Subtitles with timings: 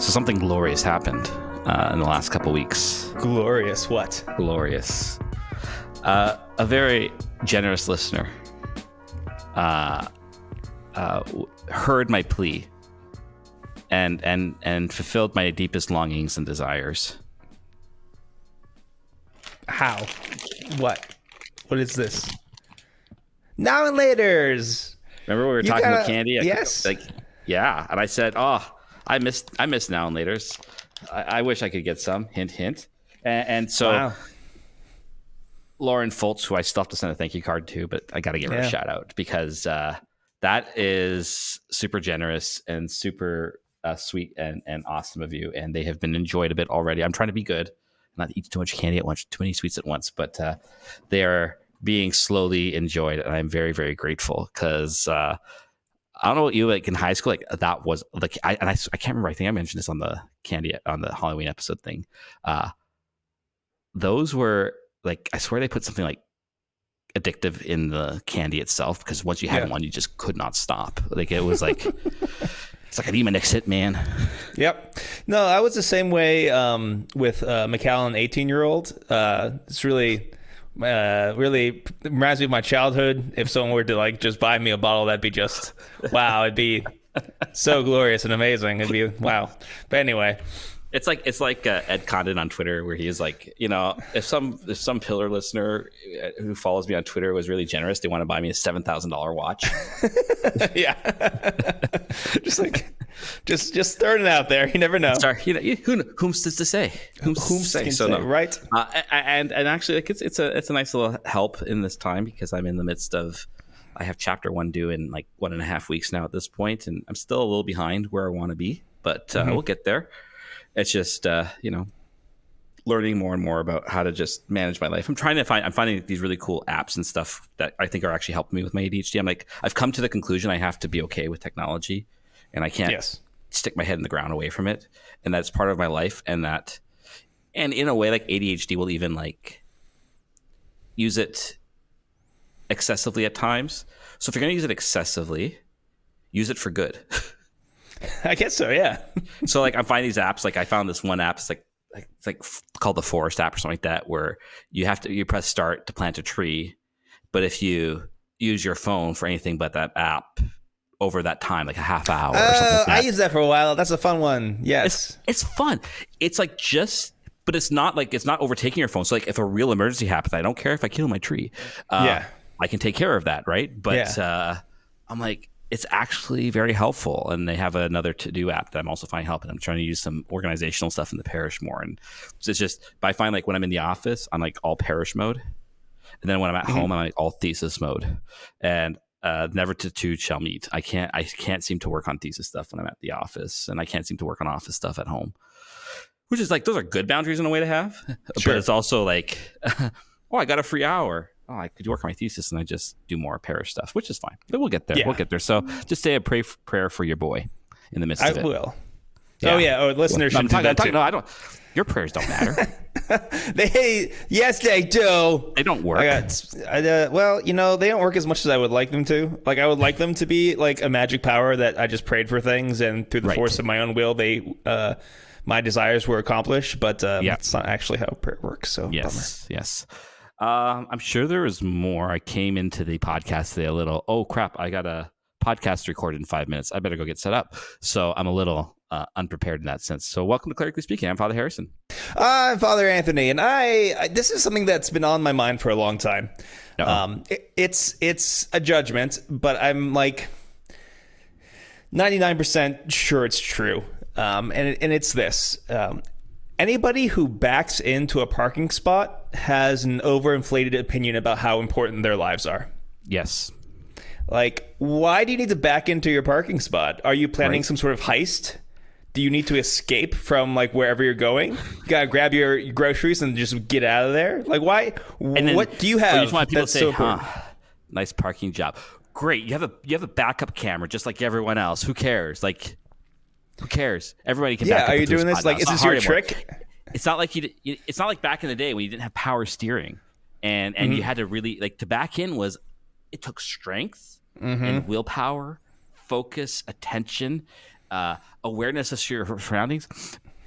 [0.00, 1.30] So something glorious happened
[1.66, 3.12] uh, in the last couple weeks.
[3.18, 3.90] Glorious.
[3.90, 4.24] What?
[4.36, 5.18] Glorious.
[6.02, 7.12] Uh, a very
[7.44, 8.26] generous listener
[9.54, 10.06] uh,
[10.94, 11.22] uh,
[11.68, 12.64] heard my plea
[13.90, 17.18] and and and fulfilled my deepest longings and desires.
[19.68, 20.02] How?
[20.78, 21.14] What?
[21.68, 22.26] What is this?
[23.58, 24.96] Now and later's.
[25.26, 26.38] Remember we were You talking about gotta- candy?
[26.40, 26.86] I- yes.
[26.86, 27.00] Like,
[27.44, 28.64] yeah, and I said, "Oh,
[29.14, 30.56] I miss I miss now and later's.
[31.12, 32.86] I, I wish I could get some." Hint, hint.
[33.24, 34.12] And, and so Wow.
[35.78, 38.20] Lauren Foltz, who I still have to send a thank you card to, but I
[38.20, 38.66] got to give her Yeah.
[38.66, 39.96] a shout out because uh,
[40.40, 45.50] that is super generous and super uh, sweet and, and awesome of you.
[45.54, 47.02] And they have been enjoyed a bit already.
[47.02, 47.70] I'm trying to be good,
[48.18, 50.56] not eat too much candy at once, too many sweets at once, but uh,
[51.08, 53.18] they are being slowly enjoyed.
[53.20, 55.38] And I'm very, very grateful because uh,
[56.22, 58.68] I don't know what you like in high school, like that was like, I, and
[58.68, 59.28] I, I can't remember.
[59.28, 62.04] I think I mentioned this on the candy, on the Halloween episode thing.
[62.44, 62.70] Uh,
[63.94, 66.20] those were like I swear they put something like
[67.18, 69.68] addictive in the candy itself because once you had Yeah.
[69.70, 71.00] one, you just could not stop.
[71.10, 71.84] Like it was like
[72.86, 73.98] it's like I need my next hit, man.
[74.56, 74.98] Yep.
[75.26, 78.92] No, I was the same way um, with uh, Macallan, 18 year old.
[79.08, 80.30] Uh, it's really,
[80.80, 83.32] uh, really reminds me of my childhood.
[83.36, 85.72] If someone were to like just buy me a bottle, that'd be just
[86.12, 86.44] wow.
[86.44, 86.84] It'd be
[87.52, 88.80] so glorious and amazing.
[88.80, 89.50] It'd be wow.
[89.88, 90.38] But anyway,
[90.92, 94.24] It's like it's like uh, Ed Condon on Twitter where he's like, you know, if
[94.24, 95.88] some if some pillar listener
[96.22, 98.54] uh, who follows me on Twitter was really generous, they want to buy me a
[98.54, 99.64] seven thousand dollar watch.
[100.74, 100.94] yeah,
[102.42, 102.92] just like
[103.46, 104.68] just just throwing it out there.
[104.68, 105.14] You never know.
[105.14, 106.92] Sorry, you know, you- who whom's this to say?
[107.22, 107.90] Whom's Whom to say?
[107.90, 108.20] So no.
[108.20, 108.58] right?
[108.74, 111.96] Uh, and and actually, like it's it's a it's a nice little help in this
[111.96, 113.46] time because I'm in the midst of
[113.96, 116.48] I have chapter one due in like one and a half weeks now at this
[116.48, 119.62] point, and I'm still a little behind where I want to be, but uh, we'll
[119.62, 120.08] get there.
[120.74, 121.86] It's just uh, you know
[122.86, 125.08] learning more and more about how to just manage my life.
[125.08, 128.04] I'm trying to find I'm finding these really cool apps and stuff that I think
[128.04, 129.18] are actually helping me with my ADHD.
[129.20, 132.06] I'm like I've come to the conclusion I have to be okay with technology,
[132.54, 133.20] and I can't Yes.
[133.50, 134.86] stick my head in the ground away from it
[135.24, 136.78] and that's part of my life and that
[137.52, 139.64] and in a way like adhd will even like
[140.94, 141.58] use it
[142.68, 143.84] excessively at times
[144.20, 145.58] so if you're going to use it excessively
[146.30, 147.00] use it for good
[148.24, 148.70] I guess so.
[148.70, 148.98] Yeah.
[149.46, 151.64] so like I find these apps like i found this one app it's like
[151.94, 154.38] like it's like f- called the forest app or something like that where
[154.70, 156.76] you have to you press start to plant a tree
[157.32, 158.04] but if you
[158.38, 160.40] use your phone for anything but that app
[161.00, 163.38] over that time like a half hour or something Uh, like I used that for
[163.38, 163.74] a while.
[163.76, 164.60] That's a fun one.
[164.62, 165.18] Yes.
[165.26, 165.80] it's fun.
[166.20, 167.14] It's like just,
[167.46, 169.04] but it's not like it's not overtaking your phone.
[169.04, 171.52] So like if a real emergency happens, I don't care if I kill my tree.
[171.90, 172.24] Uh, Yeah.
[172.62, 173.70] I can take care of that, right?
[173.82, 174.24] But Yeah.
[174.24, 174.56] uh,
[175.08, 177.28] I'm like, it's actually very helpful.
[177.30, 179.50] And they have another to do app that I'm also finding helping.
[179.50, 181.80] I'm trying to use some organizational stuff in the parish more.
[181.82, 182.00] And
[182.40, 184.76] so it's just, but I find like when I'm in the office, I'm like all
[184.76, 185.40] parish mode.
[186.22, 186.72] And then when I'm at Mm-hmm.
[186.78, 188.18] home, I'm like all thesis mode.
[188.60, 190.68] And uh, never to two shall meet.
[190.72, 191.10] I can't.
[191.14, 193.84] I can't seem to work on thesis stuff when I'm at the office, and I
[193.84, 195.34] can't seem to work on office stuff at home.
[196.28, 197.94] Which is like those are good boundaries in a way to have,
[198.38, 198.54] Sure.
[198.54, 199.36] but it's also like,
[199.80, 201.29] oh, I got a free hour.
[201.50, 204.08] Oh, I could work on my thesis and I just do more parish stuff, which
[204.08, 204.36] is fine.
[204.48, 204.96] But we'll get there.
[204.96, 205.06] Yeah.
[205.06, 205.40] We'll get there.
[205.40, 207.48] So just say a pray prayer for your boy
[207.92, 208.40] in the midst I of it.
[208.44, 208.74] I will.
[209.40, 209.54] Yeah.
[209.54, 209.80] Oh yeah.
[209.80, 210.98] Oh, listeners No, I'm should do talking- I'm that talking- too.
[210.98, 211.26] no, I don't.
[211.74, 212.68] Your prayers don't matter.
[213.54, 215.52] They yes, they do.
[215.56, 215.98] they don't work.
[215.98, 218.70] I got I, uh, well, you know, they don't work as much as I would
[218.70, 219.40] like them to.
[219.46, 222.28] Like I would like them to be like a magic power that I just prayed
[222.28, 223.34] for things and through the Right.
[223.36, 224.94] force of my own will they uh
[225.44, 227.20] my desires were accomplished, but Yeah.
[227.22, 228.70] that's not actually how prayer works.
[228.70, 229.86] So Yes, yes.
[230.40, 232.10] Um, I'm sure there is more.
[232.10, 234.04] I came into the podcast today a little.
[234.08, 234.58] Oh crap!
[234.58, 235.10] I got a
[235.44, 236.72] podcast recorded in five minutes.
[236.72, 237.54] I better go get set up.
[237.80, 240.06] So I'm a little uh, unprepared in that sense.
[240.06, 241.10] So welcome to Clerically Speaking.
[241.10, 241.68] I'm Father Harrison.
[242.16, 245.68] I'm Father Anthony, and I, I this is something that's been on my mind for
[245.68, 246.30] a long time.
[246.78, 246.90] Uh-oh.
[246.90, 250.28] Um, it, it's it's a judgment, but I'm like
[251.94, 253.82] 99% sure it's true.
[254.16, 255.58] Um, and it, and it's this.
[255.68, 256.02] Um,
[256.58, 262.16] anybody who backs into a parking spot has an overinflated opinion about how important their
[262.16, 262.68] lives are.
[263.06, 263.50] Yes.
[264.28, 267.00] Like, why do you need to back into your parking spot?
[267.04, 267.64] Are you planning Right.
[267.64, 268.56] some sort of heist?
[269.12, 271.52] Do you need to escape from like wherever you're going?
[271.54, 274.42] You gotta grab your groceries and just get out of there.
[274.46, 274.92] Like, why?
[275.18, 276.22] And then- what do you have?
[276.22, 277.18] just want people that's to say, so huh,
[277.90, 278.76] nice parking job.
[279.12, 279.42] Great.
[279.44, 281.82] You have a you have a backup camera just like everyone else.
[281.82, 282.42] Who cares?
[282.44, 282.76] Like,
[283.60, 284.14] who cares?
[284.24, 284.68] Everybody can.
[284.68, 284.94] Yeah, back up Yeah.
[284.94, 285.44] are you doing this?
[285.44, 285.50] now.
[285.50, 286.32] Like, is this your trick?
[286.32, 286.66] anymore.
[286.94, 289.14] It's not like you, it's not like back in the day when you didn't have
[289.14, 289.98] power steering
[290.42, 290.96] and and Mm-hmm.
[290.96, 292.56] you had to really like to back in was
[293.12, 294.64] it took strength Mm-hmm.
[294.64, 295.58] and willpower
[296.06, 297.42] focus attention
[297.90, 299.88] uh, awareness of your surroundings.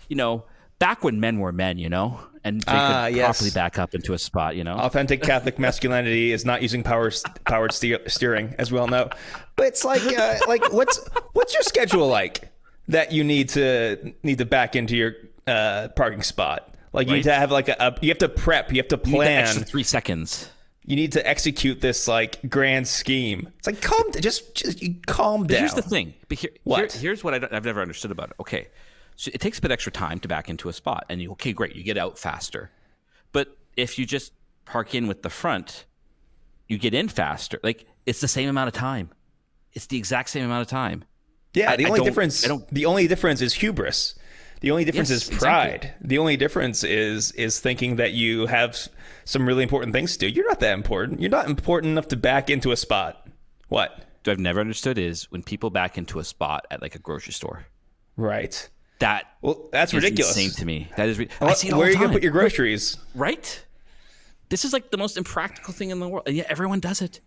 [0.07, 0.45] You know,
[0.80, 3.25] back when men were men, you know, and they Ah, could yes.
[3.38, 4.75] properly back up into a spot, you know.
[4.78, 7.12] Authentic Catholic masculinity is not using power
[7.45, 9.10] powered steer, steering, as we all know.
[9.57, 12.50] But it's like, uh, like what's what's your schedule like
[12.88, 15.13] that you need to need to back into your
[15.48, 16.74] uh, parking spot?
[16.92, 19.01] Like you need to have like a, a you have to prep, you have to
[19.04, 20.50] You plan, extra three seconds.
[20.86, 23.50] you need to execute this like grand scheme.
[23.57, 25.60] It's like calm, just just calm down.
[25.60, 26.13] Here's the thing.
[26.30, 26.92] But here, What?
[26.92, 28.36] here- here's what I don't, I've never understood about it.
[28.40, 28.68] Okay,
[29.16, 31.51] so it takes a bit extra time to back into a spot, and you okay,
[31.51, 32.69] great, you get out faster.
[33.31, 34.31] But if you just
[34.66, 35.86] park in with the front,
[36.68, 37.60] you get in faster.
[37.63, 39.10] Like it's the same amount of time.
[39.72, 41.06] It's the exact same amount of time.
[41.56, 44.13] Yeah, I- the only difference I don't- the only difference is hubris.
[44.63, 45.80] The only difference Yes, is exactly.
[45.80, 45.94] pride.
[46.00, 48.77] The only difference is is thinking that you have
[49.25, 50.27] some really important things to do.
[50.33, 51.19] You're not that important.
[51.19, 53.27] You're not important enough to back into a spot.
[53.68, 53.92] What?
[54.24, 57.33] What I've never understood is when people back into a spot at like a grocery
[57.33, 57.65] store.
[58.15, 58.69] Right.
[59.00, 60.38] That Well, that's ridiculous.
[60.38, 60.89] insane to me.
[60.95, 61.19] That is.
[61.19, 62.98] Re- I see it all Where are you gonna put your groceries?
[63.13, 63.66] right?
[64.48, 67.19] This is like the most impractical thing in the world, and yet everyone does it.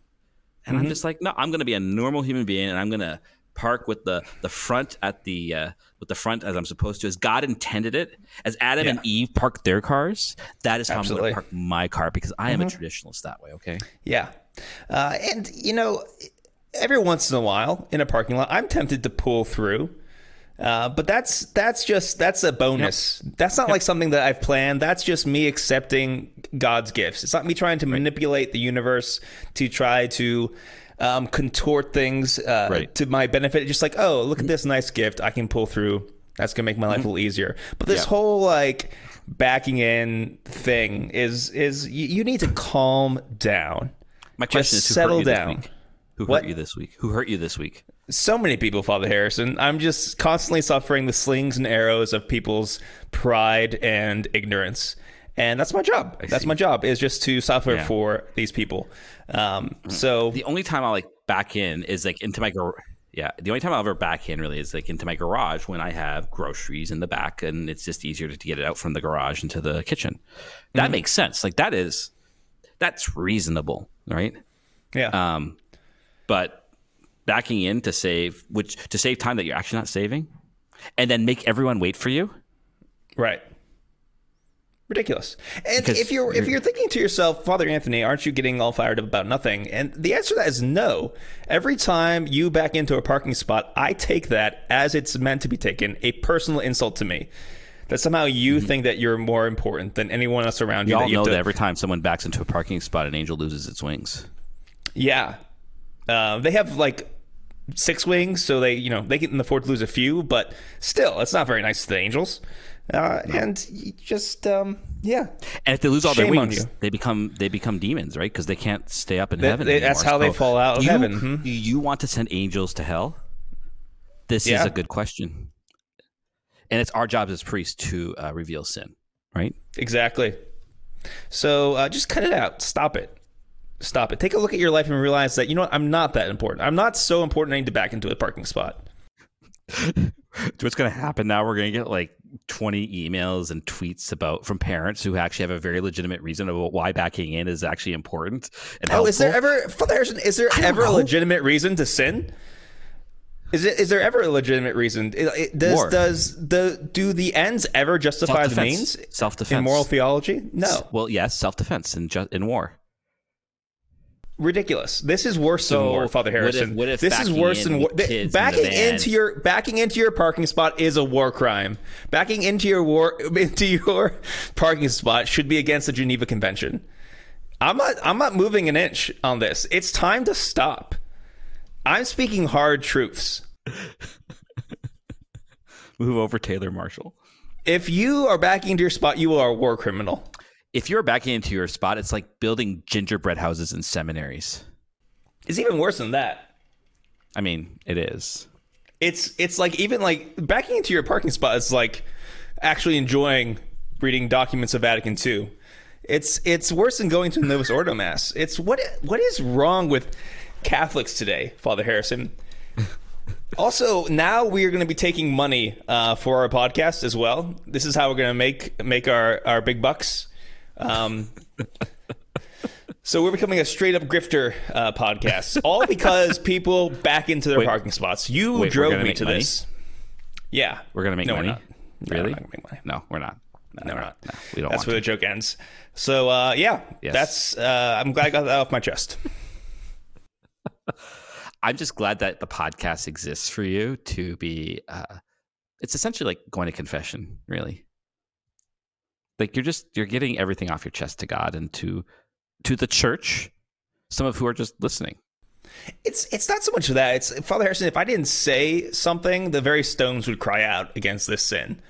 [0.64, 0.88] And I'm mm-hmm.
[0.88, 3.20] just like, no, I'm going to be a normal human being, and I'm going to
[3.56, 7.06] park with the the front at the uh, with the front as I'm supposed to,
[7.06, 10.36] as God intended it, as Adam and Eve parked their cars.
[10.62, 11.30] That is how Absolutely.
[11.30, 13.52] I'm going to park my car because I am a traditionalist that way.
[13.52, 14.28] Okay, Yeah.
[14.88, 16.02] Uh, and, you know,
[16.74, 19.90] every once in a while in a parking lot, I'm tempted to pull through.
[20.58, 23.22] Uh, but that's that's just that's a bonus.
[23.36, 24.80] That's not like something that I've planned.
[24.80, 27.24] That's just me accepting God's gifts.
[27.24, 29.20] It's not me trying to manipulate the universe
[29.54, 30.54] to try to
[30.98, 32.94] um, contort things uh, Right.
[32.96, 33.66] to my benefit.
[33.66, 35.20] Just like, oh, look at this nice gift.
[35.20, 36.08] I can pull through.
[36.38, 37.56] That's gonna make my life a little easier.
[37.78, 38.00] But this.
[38.02, 38.08] Yeah.
[38.08, 38.92] whole like
[39.28, 43.90] backing in thing is is you, you need to calm down.
[44.36, 45.64] my question Just is, who settle down.
[46.16, 46.42] Who What?
[46.42, 46.94] hurt you this week?
[46.98, 47.84] Who hurt you this week?
[48.08, 49.58] so many people, Father Harrison.
[49.58, 52.78] I'm just constantly suffering the slings and arrows of people's
[53.10, 54.94] pride and ignorance.
[55.36, 56.18] And that's my job.
[56.28, 56.48] that's see.
[56.48, 57.84] my job is just to suffer Yeah.
[57.86, 58.88] for these people.
[59.28, 62.74] Um, so The only time I'll like back in is like into my gar-
[63.12, 63.30] yeah.
[63.40, 65.90] The only time I'll ever back in really is like into my garage when I
[65.90, 69.00] have groceries in the back, and it's just easier to get it out from the
[69.00, 70.18] garage into the kitchen.
[70.74, 71.42] That makes sense.
[71.44, 72.10] Like that is
[72.78, 74.34] that's reasonable, right?
[74.94, 75.56] yeah, Um,
[76.26, 76.68] but
[77.24, 80.28] backing in to save which to save time that you're actually not saving,
[80.98, 82.30] and then make everyone wait for you.
[83.16, 83.42] right.
[84.88, 85.36] Ridiculous.
[85.64, 88.60] And Because if you're if you're- you're thinking to yourself, Father Anthony, aren't you getting
[88.60, 89.68] all fired up about nothing?
[89.68, 91.12] And the answer to that is no.
[91.48, 95.48] Every time you back into a parking spot, I take that as it's meant to
[95.48, 97.28] be taken, a personal insult to me.
[97.88, 100.94] That somehow you think that you're more important than anyone else around you.
[100.94, 103.06] You that all you know to- that every time someone backs into a parking spot,
[103.06, 104.26] an angel loses its wings.
[104.94, 105.34] Yeah.
[106.08, 107.08] Uh, they have like
[107.74, 111.20] six wings, so they, you know, they can afford to lose a few, but still,
[111.20, 112.40] it's not very nice to the Angels.
[112.94, 115.26] Uh, And you just, um, yeah.
[115.66, 118.32] And if they lose all their Shame on wings, they become they become demons, right?
[118.32, 119.66] Because they can't stay up in They- heaven.
[119.66, 121.36] they- that's how they fall out of you- heaven, hmm?
[121.42, 123.16] You want to send angels to hell?
[124.28, 125.50] This is a good question,
[126.70, 128.94] and it's our job as priests to uh, reveal sin,
[129.34, 129.54] right?
[129.76, 130.34] Exactly.
[131.28, 132.62] So uh, just cut it out.
[132.62, 133.15] Stop it.
[133.80, 134.20] Stop it.
[134.20, 136.30] Take a look at your life and realize that, you know what, I'm not that
[136.30, 136.66] important.
[136.66, 138.88] I'm not so important I need to back into a parking spot.
[140.60, 141.44] What's going to happen now?
[141.44, 142.10] We're going to get like
[142.48, 146.72] 20 emails and tweets about from parents who actually have a very legitimate reason about
[146.72, 148.50] why backing in is actually important.
[148.80, 152.32] And Oh, is there ever, Father Harrison, is there ever a legitimate reason to sin?
[153.52, 155.14] Is it is there ever a legitimate reason?
[155.16, 155.88] It- it- does War.
[155.88, 159.56] does the do the ends ever justify the means Self-defense.
[159.58, 160.42] in moral theology?
[160.52, 162.78] No, Well, yes, self-defense in ju- in war.
[164.38, 165.00] Ridiculous.
[165.00, 166.76] This is worse So, than war, Father what if- Harrison.
[166.76, 167.88] what if this is worse than war.
[167.90, 171.32] th- kids in backing van- into your backing into your parking spot is a war
[171.32, 171.78] crime.
[172.10, 174.14] Backing into your war into your
[174.54, 176.82] parking spot should be against the Geneva Convention.
[177.60, 179.66] I'm not I'm not moving an inch on this.
[179.70, 180.94] It's time to stop.
[181.86, 183.42] I'm speaking hard truths.
[185.98, 187.14] Move over Taylor Marshall.
[187.64, 190.30] If you are backing into your spot, you are a war criminal.
[190.76, 194.62] If you're backing into your spot, it's like building gingerbread houses in seminaries.
[195.46, 196.56] It's even worse than that.
[197.34, 198.46] I mean, it is.
[199.00, 202.02] It's it's like even like backing into your parking spot is like
[202.60, 203.58] actually enjoying
[204.02, 205.50] reading documents of Vatican II.
[206.04, 208.34] It's it's worse than going to the Novus Ordo Mass.
[208.36, 210.14] It's what what is wrong with
[210.62, 212.32] Catholics today, Father Harrison?
[213.56, 217.54] Also, now we are going to be taking money uh, for our podcast as well.
[217.66, 220.28] This is how we're going to make make our our big bucks.
[220.76, 221.28] Um,
[223.02, 227.58] so we're becoming a straight up grifter uh, podcast, all because people back into their
[227.60, 227.66] Wait.
[227.66, 228.28] parking spots.
[228.28, 229.38] You Wait, drove me to money?
[229.38, 229.66] this.
[230.50, 230.80] Yeah.
[230.94, 231.48] We're gonna make No, money.
[231.48, 231.62] we're not.
[232.00, 232.34] No, Really?
[232.34, 232.80] we're make money.
[232.84, 233.38] No, we're not.
[233.84, 234.16] No, we're not.
[234.24, 235.00] No, we don't That's where to.
[235.00, 235.56] the joke ends.
[235.94, 237.12] So uh, yeah, Yes.
[237.12, 237.56] that's.
[237.56, 239.18] Uh, I'm glad I got that off my chest.
[241.62, 244.80] I'm just glad that the podcast exists for you to be.
[244.88, 245.04] Uh,
[245.80, 247.84] it's essentially like going to confession, really.
[249.38, 252.04] Like you're just you're getting everything off your chest to God and to
[252.64, 253.50] to the church.
[254.10, 255.16] Some of who are just listening.
[256.04, 257.16] It's it's not so much of that.
[257.16, 257.88] It's Father Harrison.
[257.88, 261.80] If I didn't say something, the very stones would cry out against this sin.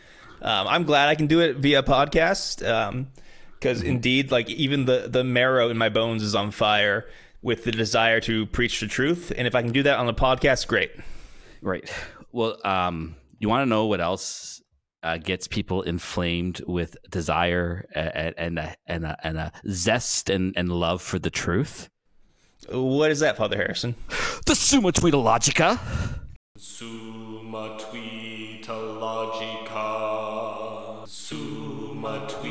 [0.42, 3.06] Um, I'm glad I can do it via podcast
[3.52, 7.06] because indeed, like even the the marrow in my bones is on fire
[7.42, 9.32] with the desire to preach the truth.
[9.36, 10.90] And if I can do that on the podcast, great.
[11.62, 11.90] Right.
[12.32, 14.55] Well, um, you want to know what else
[15.02, 20.52] uh, gets people inflamed with desire and and a, and a, and a zest and,
[20.56, 21.88] and love for the truth?
[22.70, 23.94] What is that, Father Harrison?
[24.46, 25.78] The Summa Tweeta Logica.
[26.56, 28.68] Summa Tweeta
[29.00, 29.76] Logica.
[31.06, 32.45] Summa Tweeta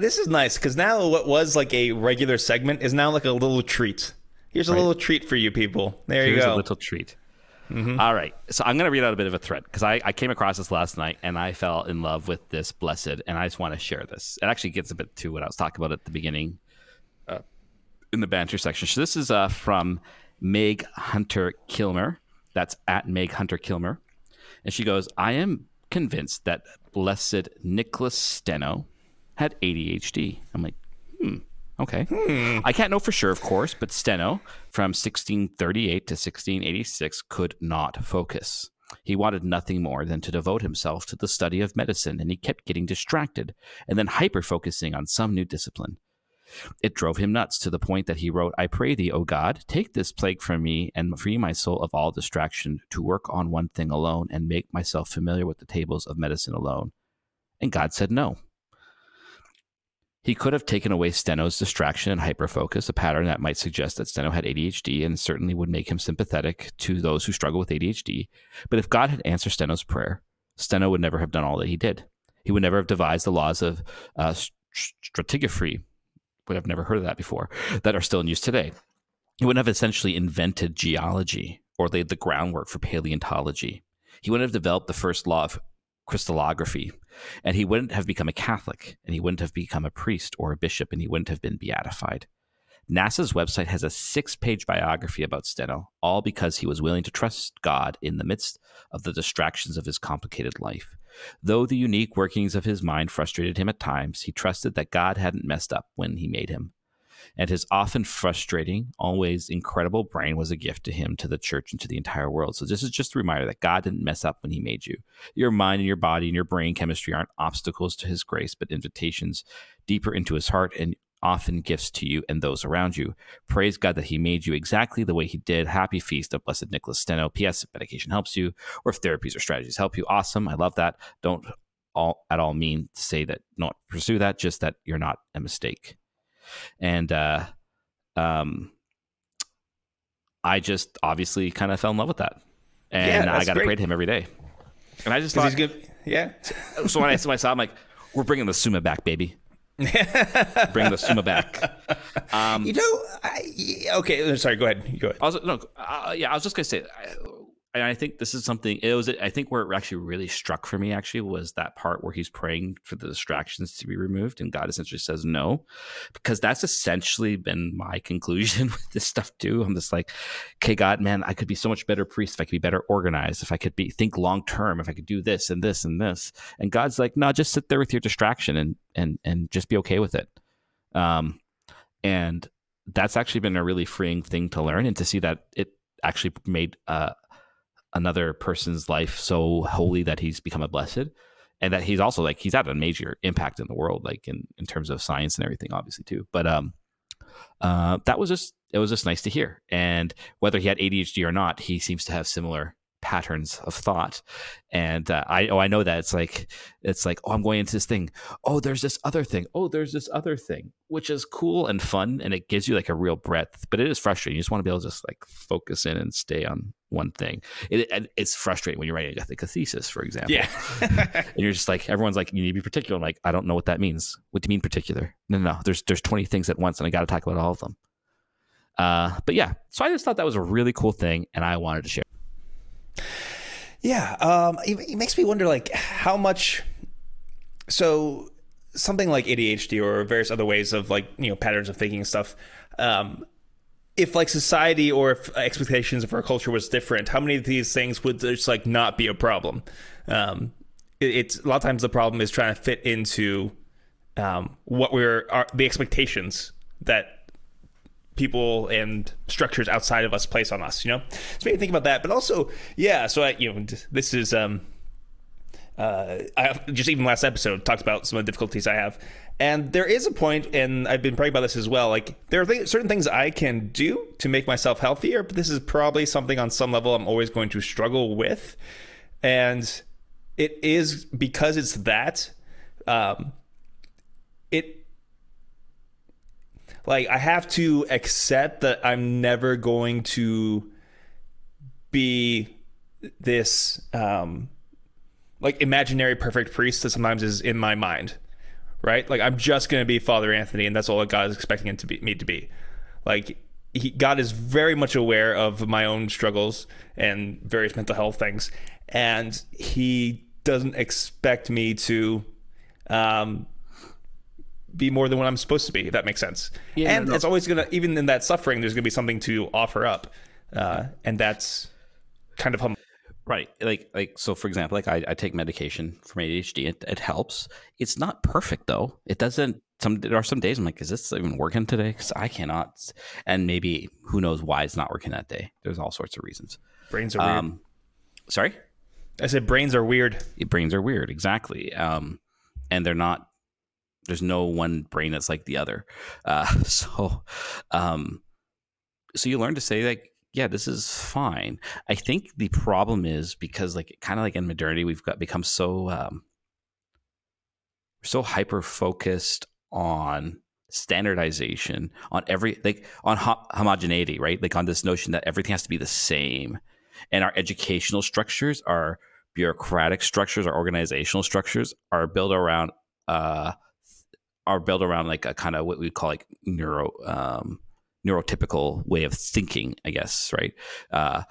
[0.00, 3.30] this is nice because now what was like a regular segment is now like a
[3.32, 4.12] little treat.
[4.48, 4.78] Here's a Right.
[4.78, 6.02] little treat for you people.
[6.06, 6.54] There you Here's go.
[6.54, 7.16] a little treat.
[7.72, 8.34] All right.
[8.50, 10.32] So I'm going to read out a bit of a thread because I, I came
[10.32, 13.60] across this last night and I fell in love with this blessed, and I just
[13.60, 14.40] want to share this.
[14.42, 16.58] It actually gets a bit to what I was talking about at the beginning
[17.28, 17.38] uh,
[18.12, 18.88] in the banter section.
[18.88, 20.00] So this is uh, from
[20.40, 22.18] Meg Hunter Kilmer.
[22.54, 24.00] That's at Meg Hunter Kilmer.
[24.64, 28.86] And she goes, I am convinced that blessed Nicholas Steno
[29.40, 30.38] had ADHD.
[30.52, 30.74] I'm like,
[31.18, 31.36] hmm,
[31.80, 32.04] okay.
[32.04, 32.58] Hmm.
[32.62, 38.04] I can't know for sure, of course, but Steno from 1638 to 1686 could not
[38.04, 38.68] focus.
[39.02, 42.36] He wanted nothing more than to devote himself to the study of medicine, and he
[42.36, 43.54] kept getting distracted
[43.88, 45.96] and then hyper focusing on some new discipline.
[46.82, 49.60] It drove him nuts to the point that he wrote, I pray thee, O God,
[49.68, 53.50] take this plague from me and free my soul of all distraction to work on
[53.50, 56.92] one thing alone and make myself familiar with the tables of medicine alone.
[57.58, 58.36] And God said no.
[60.22, 64.08] He could have taken away Steno's distraction and hyperfocus, a pattern that might suggest that
[64.08, 68.28] Steno had ADHD and certainly would make him sympathetic to those who struggle with ADHD.
[68.68, 70.20] But if God had answered Steno's prayer,
[70.56, 72.04] Steno would never have done all that he did.
[72.44, 73.82] He would never have devised the laws of
[74.14, 74.34] uh,
[74.74, 75.82] stratigraphy,
[76.46, 77.48] but I've never heard of that before,
[77.82, 78.72] that are still in use today.
[79.38, 83.82] He wouldn't have essentially invented geology or laid the groundwork for paleontology.
[84.20, 85.60] He wouldn't have developed the first law of
[86.06, 86.92] crystallography,
[87.44, 90.52] and he wouldn't have become a Catholic, and he wouldn't have become a priest or
[90.52, 92.26] a bishop, and he wouldn't have been beatified.
[92.90, 97.10] NASA's website has a six page biography about Steno, all because he was willing to
[97.10, 98.58] trust God in the midst
[98.90, 100.96] of the distractions of his complicated life.
[101.42, 105.18] Though the unique workings of his mind frustrated him at times, he trusted that God
[105.18, 106.72] hadn't messed up when he made him.
[107.36, 111.72] And his often frustrating, always incredible brain was a gift to him, to the church,
[111.72, 112.56] and to the entire world.
[112.56, 114.96] So, this is just a reminder that God didn't mess up when he made you.
[115.34, 118.70] Your mind and your body and your brain chemistry aren't obstacles to his grace, but
[118.70, 119.44] invitations
[119.86, 123.14] deeper into his heart and often gifts to you and those around you.
[123.48, 125.66] Praise God that He made you exactly the way He did.
[125.66, 127.28] Happy feast of Blessed Nicholas Steno.
[127.28, 127.62] P.S.
[127.62, 128.52] If medication helps you,
[128.84, 130.48] or if therapies or strategies help you, awesome.
[130.48, 130.96] I love that.
[131.22, 131.44] Don't
[131.94, 135.40] all at all mean to say that not pursue that, just that you're not a
[135.40, 135.96] mistake.
[136.78, 137.44] And uh,
[138.16, 138.72] um,
[140.42, 142.40] I just obviously kind of fell in love with that,
[142.90, 144.26] and Yeah, I got to pray to Him every day.
[145.04, 145.88] And I just thought, he's good.
[146.04, 146.32] Yeah.
[146.86, 147.70] so when I, so I saw, I'm like,
[148.14, 149.36] we're bringing the Summa back, baby.
[149.78, 151.58] Bring the Summa back.
[152.34, 154.36] Um, You know, I, okay.
[154.36, 154.56] Sorry.
[154.56, 154.98] Go ahead.
[155.00, 155.20] Go ahead.
[155.22, 156.84] Was no, uh, yeah, I was just gonna say,
[157.74, 158.78] I, and I think this is something.
[158.82, 162.02] It was, I think, where it actually really struck for me actually was that part
[162.02, 165.64] where he's praying for the distractions to be removed, and God essentially says no,
[166.12, 169.62] because that's essentially been my conclusion with this stuff too.
[169.62, 170.10] I'm just like,
[170.62, 172.80] okay, God, man, I could be so much better priest if I could be better
[172.88, 175.84] organized, if I could be think long term, if I could do this and this
[175.84, 179.50] and this, and God's like, no, just sit there with your distraction and and and
[179.50, 180.28] just be okay with it.
[180.94, 181.40] Um,
[182.02, 182.48] and
[182.92, 185.72] that's actually been a really freeing thing to learn and to see that it
[186.02, 187.10] actually made uh,
[187.94, 191.08] another person's life so holy that he's become a blessed
[191.60, 194.46] and that he's also like he's had a major impact in the world like in,
[194.58, 196.72] in terms of science and everything obviously too but um
[197.60, 199.62] uh that was just it was just nice to hear.
[199.70, 204.22] And whether he had ADHD or not, he seems to have similar patterns of thought.
[204.72, 206.50] And uh, I oh I know that it's like
[206.82, 208.10] it's like oh I'm going into this thing.
[208.44, 209.46] Oh, there's this other thing.
[209.54, 212.88] Oh, there's this other thing, which is cool and fun, and it gives you like
[212.88, 213.64] a real breadth.
[213.70, 214.36] But it is frustrating.
[214.36, 217.10] You just want to be able to just like focus in and stay on one
[217.12, 217.42] thing.
[217.70, 220.32] It, it- it's frustrating when you're writing a, thesis, for example.
[220.32, 220.48] Yeah.
[220.80, 222.96] and you're just like everyone's like you need to be particular.
[222.96, 224.16] I'm like I don't know what that means.
[224.30, 225.14] What do you mean particular?
[225.28, 225.58] No, no, no.
[225.64, 227.76] There's there's 20 things at once, and I got to talk about all of them.
[228.78, 231.56] Uh, but yeah, so I just thought that was a really cool thing, and I
[231.56, 232.04] wanted to share.
[233.82, 236.62] Yeah, um, it, it makes me wonder, like, how much.
[237.68, 238.30] So,
[238.74, 242.06] something like ADHD or various other ways of, like, you know, patterns of thinking and
[242.06, 242.36] stuff.
[242.78, 243.24] Um,
[243.96, 247.72] if like society or if expectations of our culture was different, how many of these
[247.72, 249.62] things would just like not be a problem?
[250.08, 250.52] Um,
[251.00, 253.52] it, it's a lot of times the problem is trying to fit into
[254.16, 256.52] um, what we're the expectations
[256.82, 257.19] that
[258.20, 260.84] people and structures outside of us place on us.
[260.84, 262.02] You know, so maybe think about that.
[262.02, 263.06] But also, yeah.
[263.06, 264.60] So I, you know, this is um,
[265.78, 268.98] uh, I just even last episode talked about some of the difficulties I have,
[269.40, 271.88] and there is a point, and I've been praying about this as well.
[271.88, 275.48] Like there are th- certain things I can do to make myself healthier, but this
[275.48, 278.54] is probably something on some level I'm always going to struggle with,
[279.22, 279.82] and
[280.36, 282.30] it is because it's that.
[282.86, 283.32] Um,
[284.50, 284.80] it
[286.86, 290.70] like I have to accept that I'm never going to
[291.90, 292.48] be
[293.18, 294.48] this um
[295.40, 298.16] like imaginary perfect priest that sometimes is in my mind
[298.82, 299.08] right?
[299.08, 301.68] Like i'm just going to be father anthony and that's all that god is expecting
[301.68, 302.48] it to be me to be.
[303.04, 303.38] Like
[303.72, 308.50] he, god is very much aware of my own struggles and various mental health things
[308.88, 312.24] and he doesn't expect me to
[312.88, 313.46] um
[314.76, 317.10] be more than what i'm supposed to be if that makes sense Yeah, and no,
[317.10, 317.16] no.
[317.16, 320.12] it's always gonna even in that suffering there's gonna be something to offer up
[320.54, 321.68] uh and that's
[322.36, 322.76] kind of hum-
[323.26, 323.48] Right.
[323.60, 326.66] Like like so for example, like I, I take medication for ADHD.
[326.68, 327.46] It, it helps.
[327.78, 328.98] It's not perfect though.
[329.06, 331.90] It doesn't some there are some days I'm like, is this even working today?
[331.92, 332.90] Because I cannot
[333.26, 335.52] and maybe who knows why it's not working that day.
[335.62, 336.58] There's all sorts of reasons.
[336.90, 337.60] brains are weird Um
[338.28, 338.52] sorry?
[339.22, 340.16] i said brains are weird
[340.48, 342.18] brains are weird exactly um
[342.68, 343.28] and they're not
[344.10, 345.86] there's no one brain that's like the other.
[346.24, 347.22] Uh so
[347.70, 348.20] um
[349.14, 351.60] so you learn to say like yeah this is fine.
[351.88, 355.44] I think the problem is because like kind of like in modernity we've got become
[355.44, 356.24] so um
[358.02, 364.42] so hyper focused on standardization on every like on ho- homogeneity right?
[364.42, 366.58] Like on this notion that everything has to be the same.
[367.12, 368.98] And our educational structures our
[369.34, 372.72] bureaucratic structures our organizational structures are built around
[373.06, 373.52] uh
[374.50, 377.58] are built around like a kind of what we call like neuro um
[378.06, 380.52] neurotypical way of thinking i guess right?
[380.90, 381.22] Uh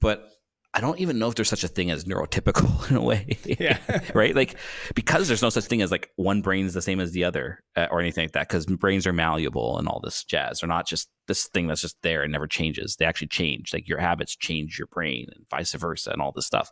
[0.00, 0.28] but
[0.74, 3.78] i don't even know if there's such a thing as neurotypical in a way Yeah.
[4.14, 4.34] right?
[4.34, 4.56] Like
[4.94, 7.62] because there's no such thing as like one brain is the same as the other
[7.76, 10.60] uh, or anything like that because brains are malleable and all this jazz.
[10.60, 12.96] They're not just this thing that's just there and never changes.
[12.96, 13.72] They actually change.
[13.72, 16.70] Like your habits change your brain and vice versa and all this stuff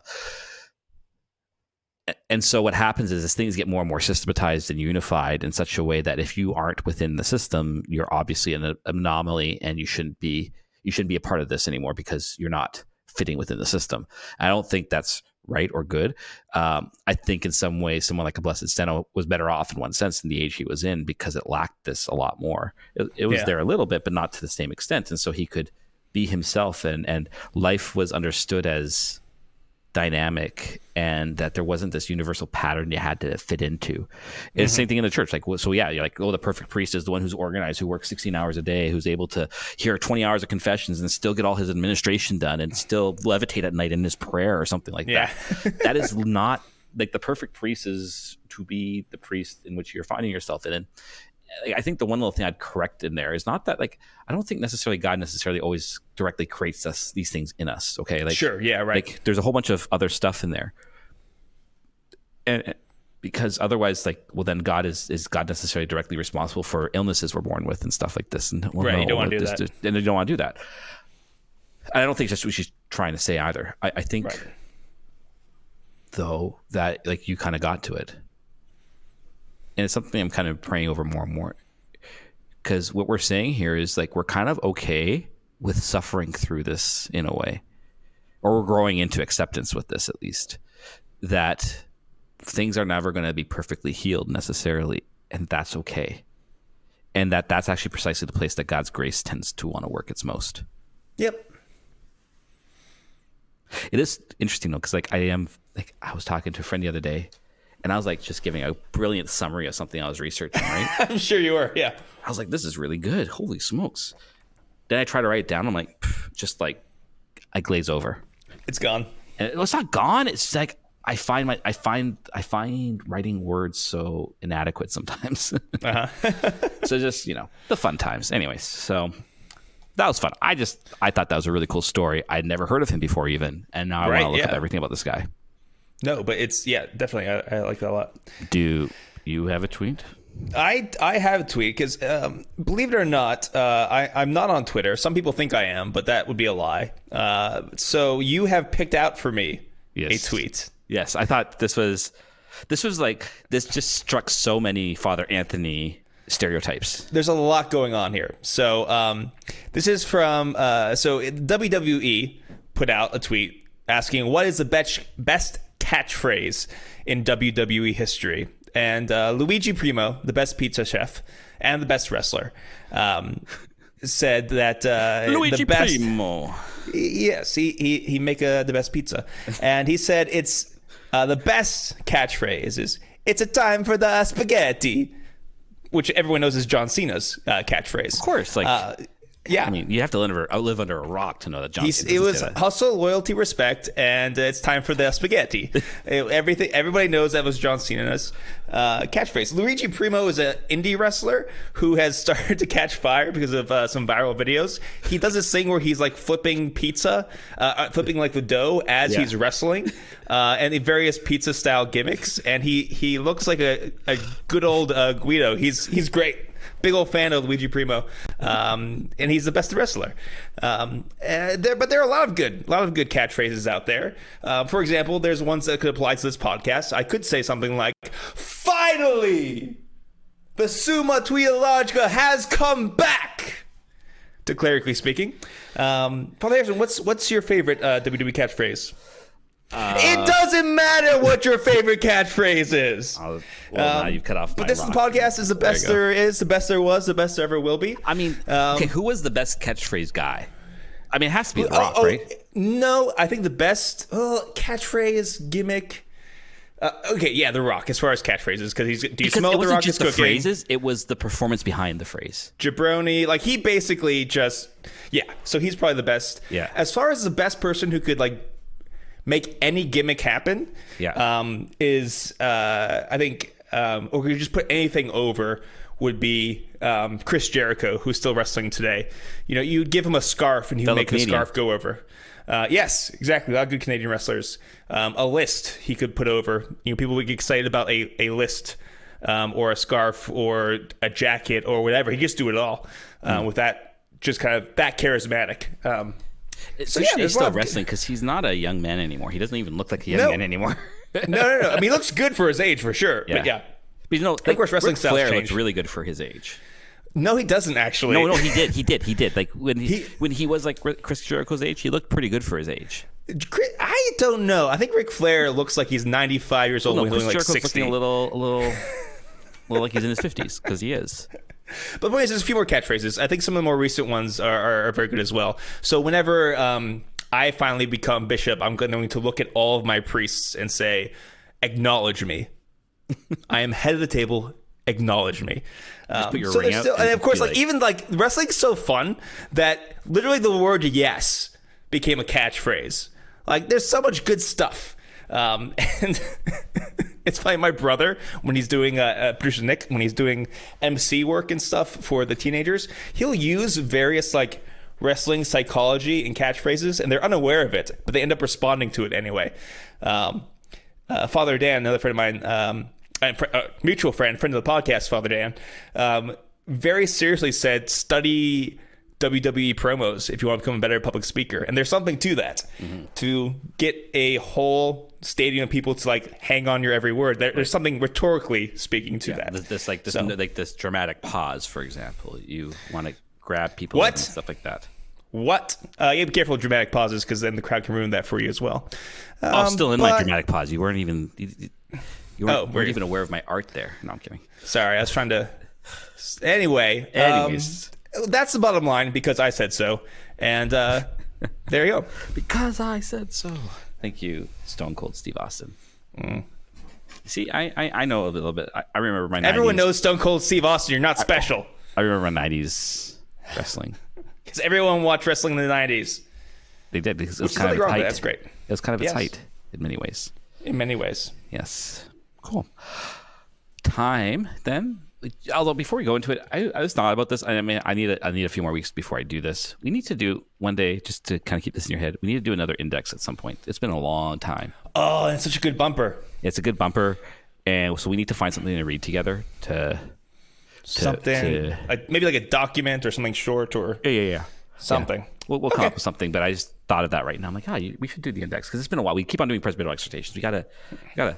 [2.29, 5.51] and so what happens is as things get more and more systematized and unified in
[5.51, 9.79] such a way that if you aren't within the system you're obviously an anomaly and
[9.79, 10.51] you shouldn't be
[10.83, 14.07] you shouldn't be a part of this anymore because you're not fitting within the system.
[14.39, 16.15] I don't think that's right or good.
[16.55, 19.79] Um, i think in some ways someone like a blessed steno was better off in
[19.79, 22.73] one sense in the age he was in because it lacked this a lot more.
[22.95, 23.45] It, it was Yeah.
[23.45, 25.11] there a little bit but not to the same extent.
[25.11, 25.69] And so he could
[26.13, 29.20] be himself and and life was understood as
[29.93, 34.07] dynamic and that there wasn't this universal pattern you had to fit into.
[34.55, 35.31] It's the same thing in the church.
[35.33, 37.87] Like, so yeah, you're like, oh, the perfect priest is the one who's organized, who
[37.87, 41.33] works 16 hours a day, who's able to hear 20 hours of confessions and still
[41.33, 44.93] get all his administration done and still levitate at night in his prayer or something
[44.93, 45.29] like Yeah.
[45.63, 45.79] that.
[45.79, 46.61] that is not
[46.97, 50.87] like the perfect priest is to be the priest in which you're finding yourself in.
[51.65, 53.99] And I think the one little thing I'd correct in there is not that like
[54.27, 57.97] I don't think necessarily God necessarily always directly creates us these things in us.
[57.99, 60.73] Okay, like sure yeah right like there's a whole bunch of other stuff in there
[62.47, 62.75] and and-
[63.21, 67.41] because otherwise like well then god is is god necessarily directly responsible for illnesses we're
[67.41, 69.69] born with and stuff like this and well, Right, you don't wanna do this- that.
[69.83, 70.57] and you don't want to do that
[71.93, 74.43] i don't think that's what she's trying to say either i, I think Right.
[76.13, 78.15] though that like you kind of got to it
[79.77, 81.55] and it's something i'm kind of praying over more and more
[82.61, 85.27] because what we're saying here is like we're kind of okay
[85.59, 87.61] with suffering through this in a way
[88.41, 90.57] or we're growing into acceptance with this at least
[91.21, 91.83] that
[92.39, 96.23] things are never going to be perfectly healed necessarily and that's okay
[97.13, 100.09] and that that's actually precisely the place that God's grace tends to want to work
[100.09, 100.63] its most.
[101.17, 101.51] Yep.
[103.91, 106.83] It is interesting though, because like I am like I was talking to a friend
[106.83, 107.29] the other day,
[107.83, 110.61] and I was like just giving a brilliant summary of something I was researching.
[110.61, 110.89] Right?
[111.09, 111.71] I'm sure you were.
[111.75, 111.93] Yeah.
[112.25, 113.27] I was like, this is really good.
[113.27, 114.13] Holy smokes!
[114.89, 115.67] Then I try to write it down.
[115.67, 116.03] I'm like,
[116.35, 116.83] just like
[117.53, 118.21] I glaze over,
[118.67, 119.05] It's gone.
[119.39, 120.27] and it's not gone.
[120.27, 125.53] It's just like I find my I find I find writing words so inadequate sometimes.
[125.83, 126.07] Uh-huh.
[126.83, 128.31] so just you know the fun times.
[128.31, 129.11] Anyways, so
[129.95, 130.31] that was fun.
[130.43, 132.23] I just I thought that was a really cool story.
[132.29, 134.55] I'd never heard of him before even, and now I Right, want to look up
[134.55, 135.25] everything about this guy.
[136.03, 137.29] No, but it's yeah, definitely.
[137.29, 138.15] I, I like that a lot.
[138.49, 138.89] Do
[139.25, 140.03] you have a tweet?
[140.55, 144.49] I I have a tweet because um, believe it or not, uh, I I'm not
[144.49, 144.95] on Twitter.
[144.95, 146.93] Some people think I am, but that would be a lie.
[147.11, 149.61] Uh, so you have picked out for me
[149.93, 150.25] Yes.
[150.25, 150.69] a tweet.
[150.87, 152.11] Yes, I thought this was
[152.69, 157.03] this was like this just struck so many Father Anthony stereotypes.
[157.11, 158.35] There's a lot going on here.
[158.41, 159.31] So um,
[159.73, 162.41] this is from uh, so WWE
[162.73, 166.67] put out a tweet asking what is the best best catchphrase
[167.05, 171.21] in WWE history, and uh, Luigi Primo, the best pizza chef
[171.59, 172.53] and the best wrestler.
[172.91, 173.41] Um,
[174.03, 176.53] said that uh, the best, Primo.
[176.93, 179.25] Yes, he he he make uh, the best pizza,
[179.61, 180.75] and he said it's
[181.13, 185.13] uh, the best catchphrase is "It's a time for the spaghetti,"
[185.91, 188.15] which everyone knows is John Cena's uh, catchphrase.
[188.15, 188.95] Of course, like Uh,
[189.47, 189.65] yeah.
[189.65, 191.85] I mean, you have to live under, live under a rock to know that John.
[191.85, 192.57] He's, Cena it was that.
[192.57, 195.71] hustle, loyalty, respect, and it's time for the spaghetti.
[196.05, 198.33] Everything, everybody knows that was John Cena's
[198.69, 199.53] uh, catchphrase.
[199.53, 203.87] Luigi Primo is an indie wrestler who has started to catch fire because of uh,
[203.87, 204.79] some viral videos.
[205.09, 207.27] He does this thing where he's like flipping pizza,
[207.57, 209.21] uh, uh, flipping like the dough as Yeah.
[209.21, 209.91] he's wrestling,
[210.29, 212.37] uh, and the various pizza style gimmicks.
[212.39, 215.55] And he he looks like a, a good old uh, Guido.
[215.55, 216.37] He's he's great.
[216.81, 218.05] Big old fan of Luigi Primo,
[218.39, 220.13] um, and he's the best wrestler.
[220.61, 223.85] Um, there, but there are a lot of good, a lot of good catchphrases out
[223.85, 224.15] there.
[224.43, 226.93] Uh, for example, there's ones that could apply to this podcast.
[226.93, 229.77] I could say something like, "Finally,
[230.55, 233.65] the Summa Tweologica has come back."
[234.45, 235.33] To clerically speaking,
[235.75, 238.93] um, Father Harrison, what's what's your favorite uh, WWE catchphrase?
[239.73, 243.17] It doesn't matter what your favorite catchphrase is.
[243.19, 244.49] Oh, well, now you've cut off.
[244.51, 245.93] Um, But this podcast is the best go.
[245.93, 247.97] there is, the best there was, the best there ever will be.
[248.05, 250.47] I mean, Um, okay, who was the best catchphrase guy?
[251.11, 252.33] I mean, it has to be The Oh, Rock, oh, right?
[252.55, 256.05] No, I think the best oh, catchphrase gimmick.
[256.81, 257.89] Uh, okay, yeah, The Rock.
[257.91, 259.01] As far as catchphrases, because he's.
[259.01, 260.23] Do you Because smell it the Rock is just the cooking?
[260.23, 262.53] phrases; it was the performance behind the phrase.
[262.57, 264.69] Jabroni, like he basically just
[265.11, 265.21] yeah.
[265.43, 266.41] So he's probably the best.
[266.49, 266.71] Yeah.
[266.75, 268.50] As far as the best person who could like
[269.25, 270.67] make any gimmick happen,
[270.99, 271.11] Yeah.
[271.39, 275.61] um, is uh, I think um, or could just put anything over
[275.99, 279.07] would be um, Chris Jericho, who's still wrestling today.
[279.47, 281.29] You know, you'd give him a scarf and he'd Fellow make Canadian.
[281.29, 282.05] the scarf go over.
[282.47, 283.53] Uh, yes, exactly.
[283.53, 284.57] A lot of good Canadian wrestlers.
[284.89, 286.65] Um, a list he could put over.
[286.83, 288.77] You know, people would get excited about a, a list
[289.23, 292.09] um, or a scarf or a jacket or whatever.
[292.11, 292.87] He just do it all
[293.21, 293.45] uh, Hmm.
[293.45, 295.67] with that, just kind of that charismatic.
[296.77, 299.31] It's So, yeah, he's still wrestling because he's not a young man anymore.
[299.31, 300.29] He doesn't even look like a young No.
[300.31, 300.77] man anymore.
[301.15, 301.69] no, no, no.
[301.69, 303.25] I mean, he looks good for his age for sure.
[303.27, 303.37] Yeah.
[303.37, 303.61] But yeah.
[304.09, 306.59] But you know, of course, wrestling Ric Flair looked really good for his age.
[307.13, 308.13] No, he doesn't actually.
[308.15, 309.35] No, no, he did, he did, he did.
[309.35, 312.43] Like when he, He- when he was like Chris Jericho's age, he looked pretty good
[312.43, 313.05] for his age.
[313.79, 314.67] I don't know.
[314.67, 317.53] I think Ric Flair looks like he's 95 years old No, when Chris like Jericho's
[317.53, 317.79] 60.
[317.79, 318.73] looking a little, a little,
[319.69, 321.27] well, like he's in his fifties because he is.
[321.93, 323.21] But the point is, there's a few more catchphrases.
[323.21, 325.57] I think some of the more recent ones are, are, are very good as well.
[325.81, 329.99] So whenever um, I finally become bishop, I'm going to look at all of my
[329.99, 331.13] priests and say,
[331.61, 332.47] "Acknowledge me.
[333.49, 334.53] I am head of the table.
[334.87, 335.63] Acknowledge me."
[336.09, 337.79] Um, put your so ring there's out still, and and of course, like, like- even
[337.79, 339.15] like wrestling's so fun
[339.53, 341.55] that literally the word "yes"
[341.89, 343.09] became a catchphrase.
[343.47, 344.95] Like, there's so much good stuff.
[345.29, 346.19] Um, and
[347.25, 350.47] it's funny, my brother, when he's doing, uh, uh, producer Nick, when he's doing
[350.81, 354.63] MC work and stuff for the teenagers, he'll use various like
[354.99, 359.03] wrestling psychology and catchphrases, and they're unaware of it, but they end up responding to
[359.03, 359.51] it anyway.
[360.01, 360.45] Um,
[361.09, 362.89] uh, Father Dan, another friend of mine, um,
[363.21, 365.53] and fr- uh, mutual friend, friend of the podcast, Father Dan,
[365.95, 366.35] um,
[366.67, 368.79] very seriously said, study
[369.19, 371.59] WWE promos if you want to become a better public speaker.
[371.59, 372.63] And there's something to that,
[373.15, 377.39] to get a whole stadium of people to like hang on your every word.
[377.39, 379.53] There, there's something rhetorically speaking to that.
[379.53, 382.39] This, this like this So- like this dramatic pause, for example.
[382.39, 384.13] You want to grab people What?
[384.13, 384.87] and stuff like that.
[385.31, 385.77] What?
[385.99, 388.09] Uh, you have to be careful with dramatic pauses because then the crowd can ruin
[388.09, 388.89] that for you as well.
[389.41, 390.71] Oh, Um, still in my but- dramatic pause.
[390.71, 391.49] You weren't even you,
[392.37, 392.91] you weren't, Oh, were weren't you?
[392.91, 393.93] even aware of my art there.
[394.03, 394.39] No, I'm kidding.
[394.63, 395.49] Sorry, I was trying to
[396.41, 397.57] Anyway, um,
[398.27, 400.01] that's the bottom line because I said so.
[400.37, 401.03] And uh,
[401.67, 402.05] there you go.
[402.35, 403.51] because I said so.
[404.01, 405.73] Thank you, Stone Cold Steve Austin.
[406.17, 406.43] Mm.
[407.25, 408.69] See, I, I I know a little bit.
[408.73, 410.93] I, I remember my 90s, Everyone knows Stone Cold Steve Austin.
[410.93, 413.15] You're not special I remember my '90s
[413.55, 413.95] wrestling.
[414.43, 416.21] because everyone watched wrestling in the '90s.
[416.91, 418.03] They did because it was Which kind of its wrong height.
[418.03, 419.13] That's great It was kind of its Yes.
[419.13, 419.39] height
[419.73, 420.31] in many ways.
[420.65, 421.31] in many ways.
[421.51, 422.05] Yes.
[422.41, 422.65] Cool.
[423.83, 425.01] Time then.
[425.53, 427.43] Although before we go into it, I, I was thought about this.
[427.43, 429.75] I mean, I need a, I need a few more weeks before I do this.
[429.83, 432.17] We need to do one day just to kind of keep this in your head.
[432.21, 433.59] We need to do another index at some point.
[433.67, 434.73] It's been a long time.
[434.95, 436.17] Oh, and it's such a good bumper.
[436.41, 437.19] It's a good bumper,
[437.67, 439.45] and so we need to find something to read together.
[439.61, 439.99] To
[440.83, 444.43] Something to- like maybe like a document or something short or yeah, yeah, yeah.
[444.79, 445.23] something.
[445.47, 445.87] We'll, we'll come Okay.
[445.87, 447.47] up with something, but I just thought of that right now.
[447.49, 449.13] I'm like, ah, you we should do the index because it's been a while.
[449.13, 450.35] We keep on doing presbyteral exhortations.
[450.35, 451.37] We gotta, we gotta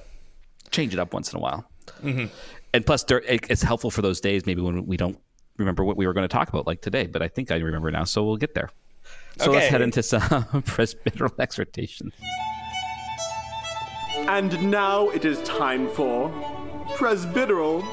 [0.72, 1.70] change it up once in a while.
[2.02, 2.26] Mm-hmm.
[2.74, 5.20] And plus, it's helpful for those days maybe when we don't
[5.58, 7.06] remember what we were going to talk about, like today.
[7.08, 8.70] But I think I remember now, so we'll get there.
[9.40, 12.14] So let's head into some presbyteral exhortations.
[14.28, 16.30] And now it is time for
[16.96, 17.86] presbyteral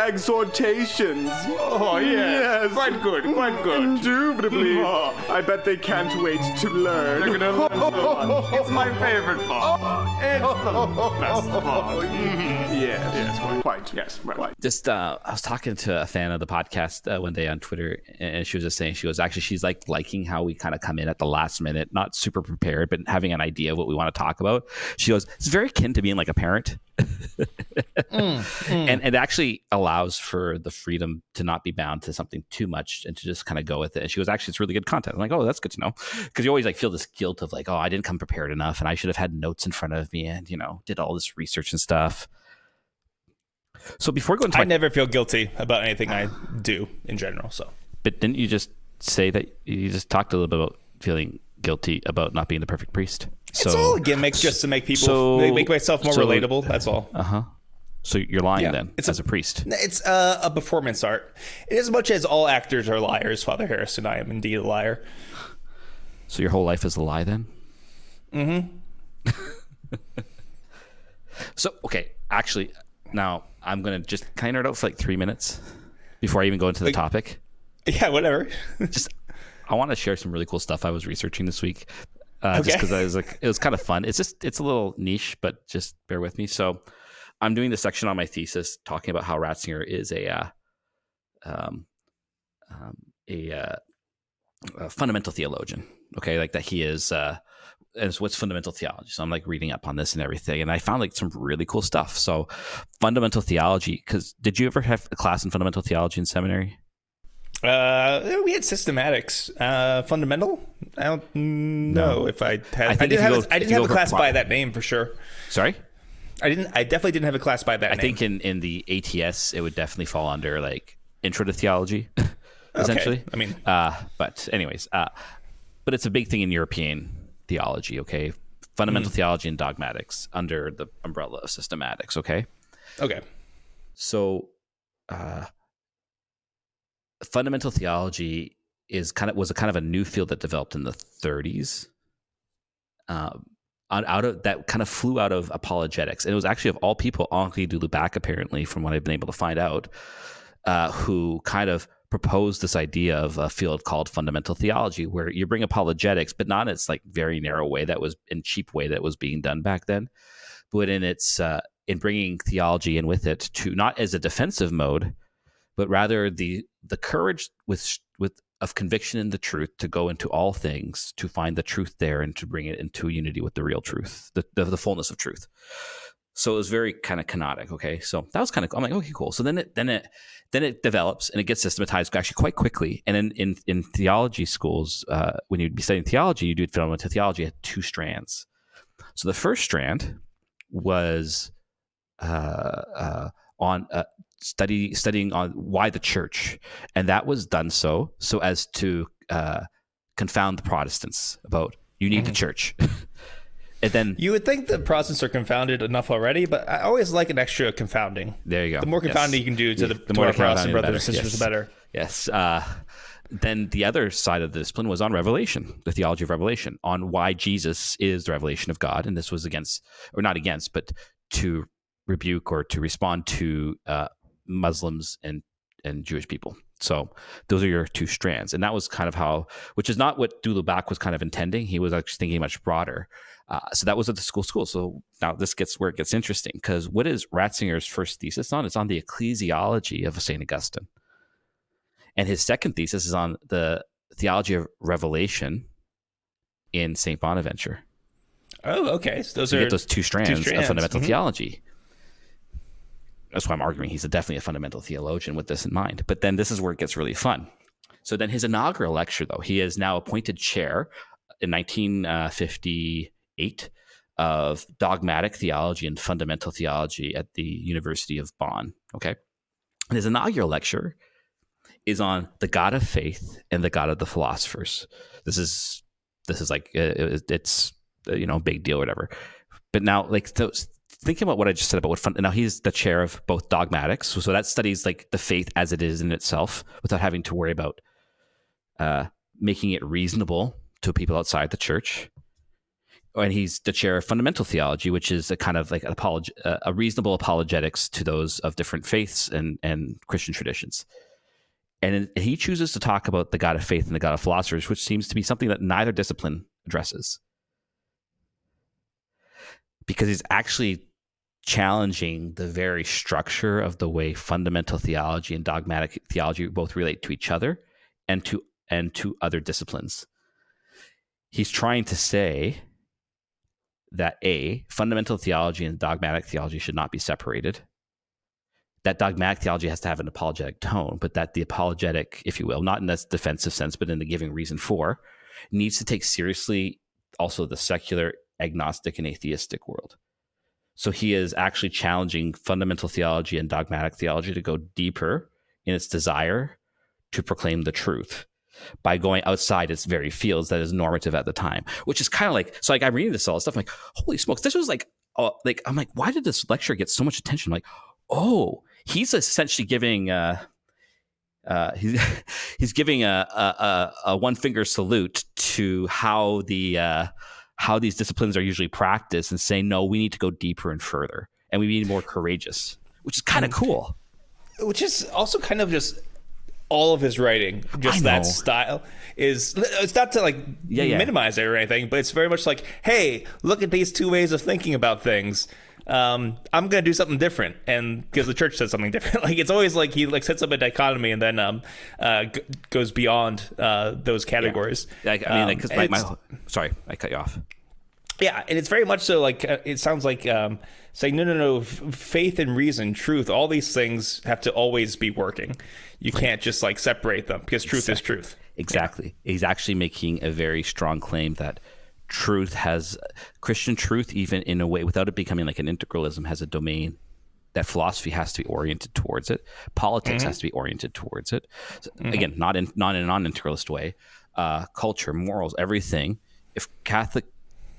[0.00, 1.30] exhortations.
[1.58, 2.72] Oh, yes.
[2.72, 3.82] Quite good, quite good.
[3.82, 4.82] Indubitably.
[4.82, 7.20] I bet they can't wait to learn.
[7.20, 8.52] They're gonna learn so much.
[8.52, 10.08] It's my favorite part.
[10.22, 12.56] It's the best part.
[12.76, 14.60] Yes, yes, quite, quite, yes, right, right.
[14.60, 17.58] just uh, I was talking to a fan of the podcast uh, one day on
[17.58, 20.74] Twitter, and she was just saying she was actually she's like liking how we kind
[20.74, 23.78] of come in at the last minute, not super prepared, but having an idea of
[23.78, 24.64] what we want to talk about.
[24.98, 28.70] She goes, it's very akin to being like a parent, Mm, mm.
[28.70, 32.66] and and it actually allows for the freedom to not be bound to something too
[32.66, 34.02] much and to just kind of go with it.
[34.02, 35.14] And she goes, actually, it's really good content.
[35.14, 35.92] I'm like, oh, that's good to know,
[36.24, 38.80] because you always like feel this guilt of like, oh, I didn't come prepared enough,
[38.80, 41.12] and I should have had notes in front of me, and you know, did all
[41.12, 42.28] this research and stuff.
[43.98, 46.28] So before going go into I my never feel guilty about anything I
[46.62, 47.50] do in general.
[47.50, 47.70] So
[48.02, 52.02] But didn't you just say that you just talked a little bit about feeling guilty
[52.06, 53.28] about not being the perfect priest?
[53.56, 56.66] So, it's all a gimmick just to make people so- make- myself more so- relatable.
[56.66, 57.08] That's all.
[57.14, 57.42] uh huh.
[58.02, 59.64] So you're lying Yeah, then, it's as a- a, priest.
[59.66, 61.34] It's uh, a performance art.
[61.68, 64.62] In as much as all actors are liars, Father Harris and I am indeed a
[64.62, 65.02] liar.
[66.28, 67.46] So your whole life is a lie then.
[68.32, 69.30] Mm-hmm.
[71.54, 72.72] so okay, actually,
[73.12, 75.60] now I'm gonna just kind of nerd out for like three minutes
[76.20, 77.40] before I even go into the topic.
[77.88, 78.48] Yeah, whatever.
[78.90, 79.14] just
[79.68, 81.88] I want to share some really cool stuff I was researching this week.
[82.46, 84.04] Uh, Just because I was like, it was kind of fun.
[84.04, 86.46] It's just it's a little niche, but just bear with me.
[86.46, 86.80] So,
[87.40, 90.46] I'm doing the section on my thesis talking about how Ratzinger is a uh,
[91.44, 91.86] um,
[92.70, 92.96] um,
[93.28, 93.76] a, uh,
[94.78, 95.86] a fundamental theologian.
[96.18, 97.12] Okay, like that he is.
[97.12, 97.38] Uh,
[98.18, 99.10] what's fundamental theology?
[99.10, 101.64] So I'm like reading up on this and everything, and I found like some really
[101.64, 102.16] cool stuff.
[102.16, 102.48] So,
[103.00, 104.02] fundamental theology.
[104.04, 106.78] Because did you ever have a class in fundamental theology in seminary?
[107.62, 109.50] Uh, we had systematics.
[109.60, 110.60] Uh, fundamental.
[110.98, 112.88] I don't know if I had.
[112.88, 113.32] I, think didn't have.
[113.32, 115.14] go- a, I didn't have a class by that name for sure.
[115.48, 115.74] Sorry.
[116.42, 116.68] I didn't.
[116.74, 117.98] I definitely didn't have a class by that name.
[117.98, 118.16] I name.
[118.16, 122.08] think in, in the ATS, it would definitely fall under like intro to theology,
[122.74, 123.22] essentially.
[123.32, 125.08] I mean- uh, but anyways, uh,
[125.86, 127.08] but it's a big thing in European
[127.48, 128.00] theology.
[128.00, 128.32] Okay,
[128.76, 132.18] fundamental theology and dogmatics under the umbrella of systematics.
[132.18, 132.44] Okay,
[133.00, 133.20] Okay.
[133.94, 134.48] so
[135.08, 135.46] uh,
[137.24, 138.56] fundamental theology
[138.88, 141.86] is kind of was a kind of a new field that developed in the 30s.
[143.08, 143.46] Um,
[143.88, 146.96] out of that kind of flew out of apologetics, and it was actually of all
[146.96, 149.88] people Henri de Lubac, apparently, from what I've been able to find out,
[150.64, 155.46] uh, who kind of proposed this idea of a field called fundamental theology, where you
[155.46, 158.88] bring apologetics, but not in its like very narrow way that was in cheap way
[158.88, 160.08] that was being done back then,
[160.72, 164.72] but in its uh, in bringing theology in with it to not as a defensive
[164.72, 165.14] mode,
[165.76, 170.28] but rather the the courage with with of conviction in the truth to go into
[170.30, 173.64] all things to find the truth there and to bring it into unity with the
[173.64, 175.46] real truth, the the, the fullness of truth.
[176.34, 177.72] So it was very kind of canonic.
[177.72, 179.32] Okay, so that was kind of I'm like okay cool.
[179.32, 180.08] So then it then it
[180.52, 183.02] then it develops and it gets systematized actually quite quickly.
[183.06, 187.10] And in in, in theology schools, uh, when you'd be studying theology, you do fundamental
[187.10, 188.46] theology had two strands.
[189.14, 190.18] So the first strand
[190.70, 191.52] was
[192.20, 194.04] uh, uh, on uh,
[194.46, 196.58] study studying on why the church,
[196.94, 199.60] and that was done so so as to uh,
[200.16, 202.74] confound the Protestants about you need the church.
[203.82, 207.30] and then You would think the Protestants are confounded enough already, but I always like
[207.30, 208.34] an extra confounding.
[208.44, 208.80] there you go.
[208.80, 209.12] The more Yes.
[209.12, 211.60] confounding you can do to the, the to more Protestant brothers and sisters, better.
[211.60, 211.72] the better.
[211.92, 212.28] Yes.
[212.28, 212.62] Uh,
[213.30, 217.10] then the other side of the discipline was on revelation, the theology of revelation, on
[217.10, 219.06] why Jesus is the revelation of God.
[219.06, 219.82] And this was against,
[220.14, 220.92] or not against, but
[221.30, 221.64] to
[222.06, 224.08] rebuke or to respond to uh,
[224.48, 225.42] Muslims and
[225.84, 226.56] and Jewish people.
[226.80, 227.10] So
[227.48, 230.42] those are your two strands, and that was kind of how, which is not what
[230.42, 231.66] de Lubac was kind of intending.
[231.66, 233.08] He was actually thinking much broader.
[233.48, 234.66] Uh, so that was at the school school.
[234.66, 238.66] So now this gets where it gets interesting because what is Ratzinger's first thesis on?
[238.66, 240.88] It's on the ecclesiology of Saint Augustine,
[242.16, 243.84] and his second thesis is on the
[244.16, 245.66] theology of revelation
[246.72, 247.80] in Saint Bonaventure.
[248.64, 249.22] Oh, okay.
[249.22, 251.06] So those you are get those two strands, strands, of fundamental mhm.
[251.06, 251.62] theology.
[253.32, 256.04] That's why I'm arguing he's a, definitely a fundamental theologian with this in mind.
[256.06, 257.48] But then this is where it gets really fun.
[258.02, 260.88] So then his inaugural lecture, though, he is now appointed chair
[261.40, 263.70] in 1958
[264.18, 268.72] of dogmatic theology and fundamental theology at the University of Bonn.
[268.94, 269.14] Okay.
[269.90, 270.96] And his inaugural lecture
[271.84, 274.86] is on the God of faith and the God of the philosophers.
[275.24, 275.82] This is
[276.26, 277.72] this is like uh, it's
[278.06, 279.08] you know big deal or whatever.
[279.72, 280.68] But now like those
[281.06, 283.48] thinking about what I just said about what fun, now he's the chair of both
[283.48, 287.22] dogmatics, so, so that studies like the faith as it is in itself without having
[287.24, 287.80] to worry about
[288.78, 289.06] uh,
[289.40, 292.10] making it reasonable to people outside the church.
[293.14, 296.28] And he's the chair of fundamental theology, which is a kind of like an apolog-
[296.44, 300.84] a reasonable apologetics to those of different faiths and, and Christian traditions.
[301.80, 304.68] And he chooses to talk about the God of faith and the God of philosophers,
[304.68, 307.18] which seems to be something that neither discipline addresses.
[309.86, 310.85] Because he's actually
[311.46, 317.12] challenging the very structure of the way fundamental theology and dogmatic theology both relate to
[317.12, 317.60] each other
[318.08, 320.06] and to and to other disciplines.
[321.30, 322.58] He's trying to say
[323.92, 327.60] that a fundamental theology and dogmatic theology should not be separated
[328.86, 332.46] that dogmatic theology has to have an apologetic tone, but that the apologetic, if you
[332.46, 335.00] will, not in this defensive sense, but in the giving reason for,
[335.50, 336.80] needs to take seriously
[337.18, 339.96] also the secular, agnostic, and atheistic world.
[340.76, 345.30] So he is actually challenging fundamental theology and dogmatic theology to go deeper
[345.64, 346.58] in its desire
[347.12, 348.26] to proclaim the truth
[348.82, 352.28] by going outside its very fields that is normative at the time, which is kind
[352.28, 352.72] of like so.
[352.72, 354.86] Like I'm reading this all this stuff, I'm like, holy smokes, this was like,
[355.16, 357.50] uh, like I'm like, why did this lecture get so much attention?
[357.50, 357.66] I'm like,
[358.10, 360.40] oh, he's essentially giving uh
[361.46, 362.00] uh he's
[362.58, 367.06] he's giving a a, a, a one finger salute to how the uh
[367.56, 370.82] how these disciplines are usually practiced and say, no we need to go deeper and
[370.82, 373.96] further and we need more courageous which is kind of cool.
[374.58, 375.98] Which is also kind of just
[376.68, 378.82] all of his writing just that style
[379.16, 380.36] is it's not to like
[380.68, 380.98] Yeah, yeah.
[380.98, 384.32] minimize it or anything but it's very much like hey look at these two ways
[384.32, 385.46] of thinking about things
[385.86, 389.50] um, i'm gonna do something different and because the church says something different like it's
[389.50, 391.62] always like he like sets up a dichotomy and then um,
[391.98, 396.16] uh, g- goes beyond uh, those categories like, i mean like Um, and my, my
[396.46, 397.38] sorry i cut you off
[398.18, 400.58] yeah, and it's very much so like uh, it sounds like um,
[400.92, 401.60] saying no, no, no.
[401.60, 405.54] F- faith and reason, truth, all these things have to always be working.
[405.98, 408.36] You can't just like separate them because truth is truth.
[408.56, 409.14] Exactly.
[409.22, 411.60] He's actually making a very strong claim that
[412.08, 412.96] truth has
[413.40, 416.98] Christian truth, even in a way, without it becoming like an integralism, has a domain
[417.54, 419.44] that philosophy has to be oriented towards it.
[419.74, 421.46] Politics has to be oriented towards it.
[421.80, 423.94] So, Again, not in not in a non-integralist way.
[424.34, 426.18] Uh, culture, morals, everything.
[426.54, 427.24] If Catholic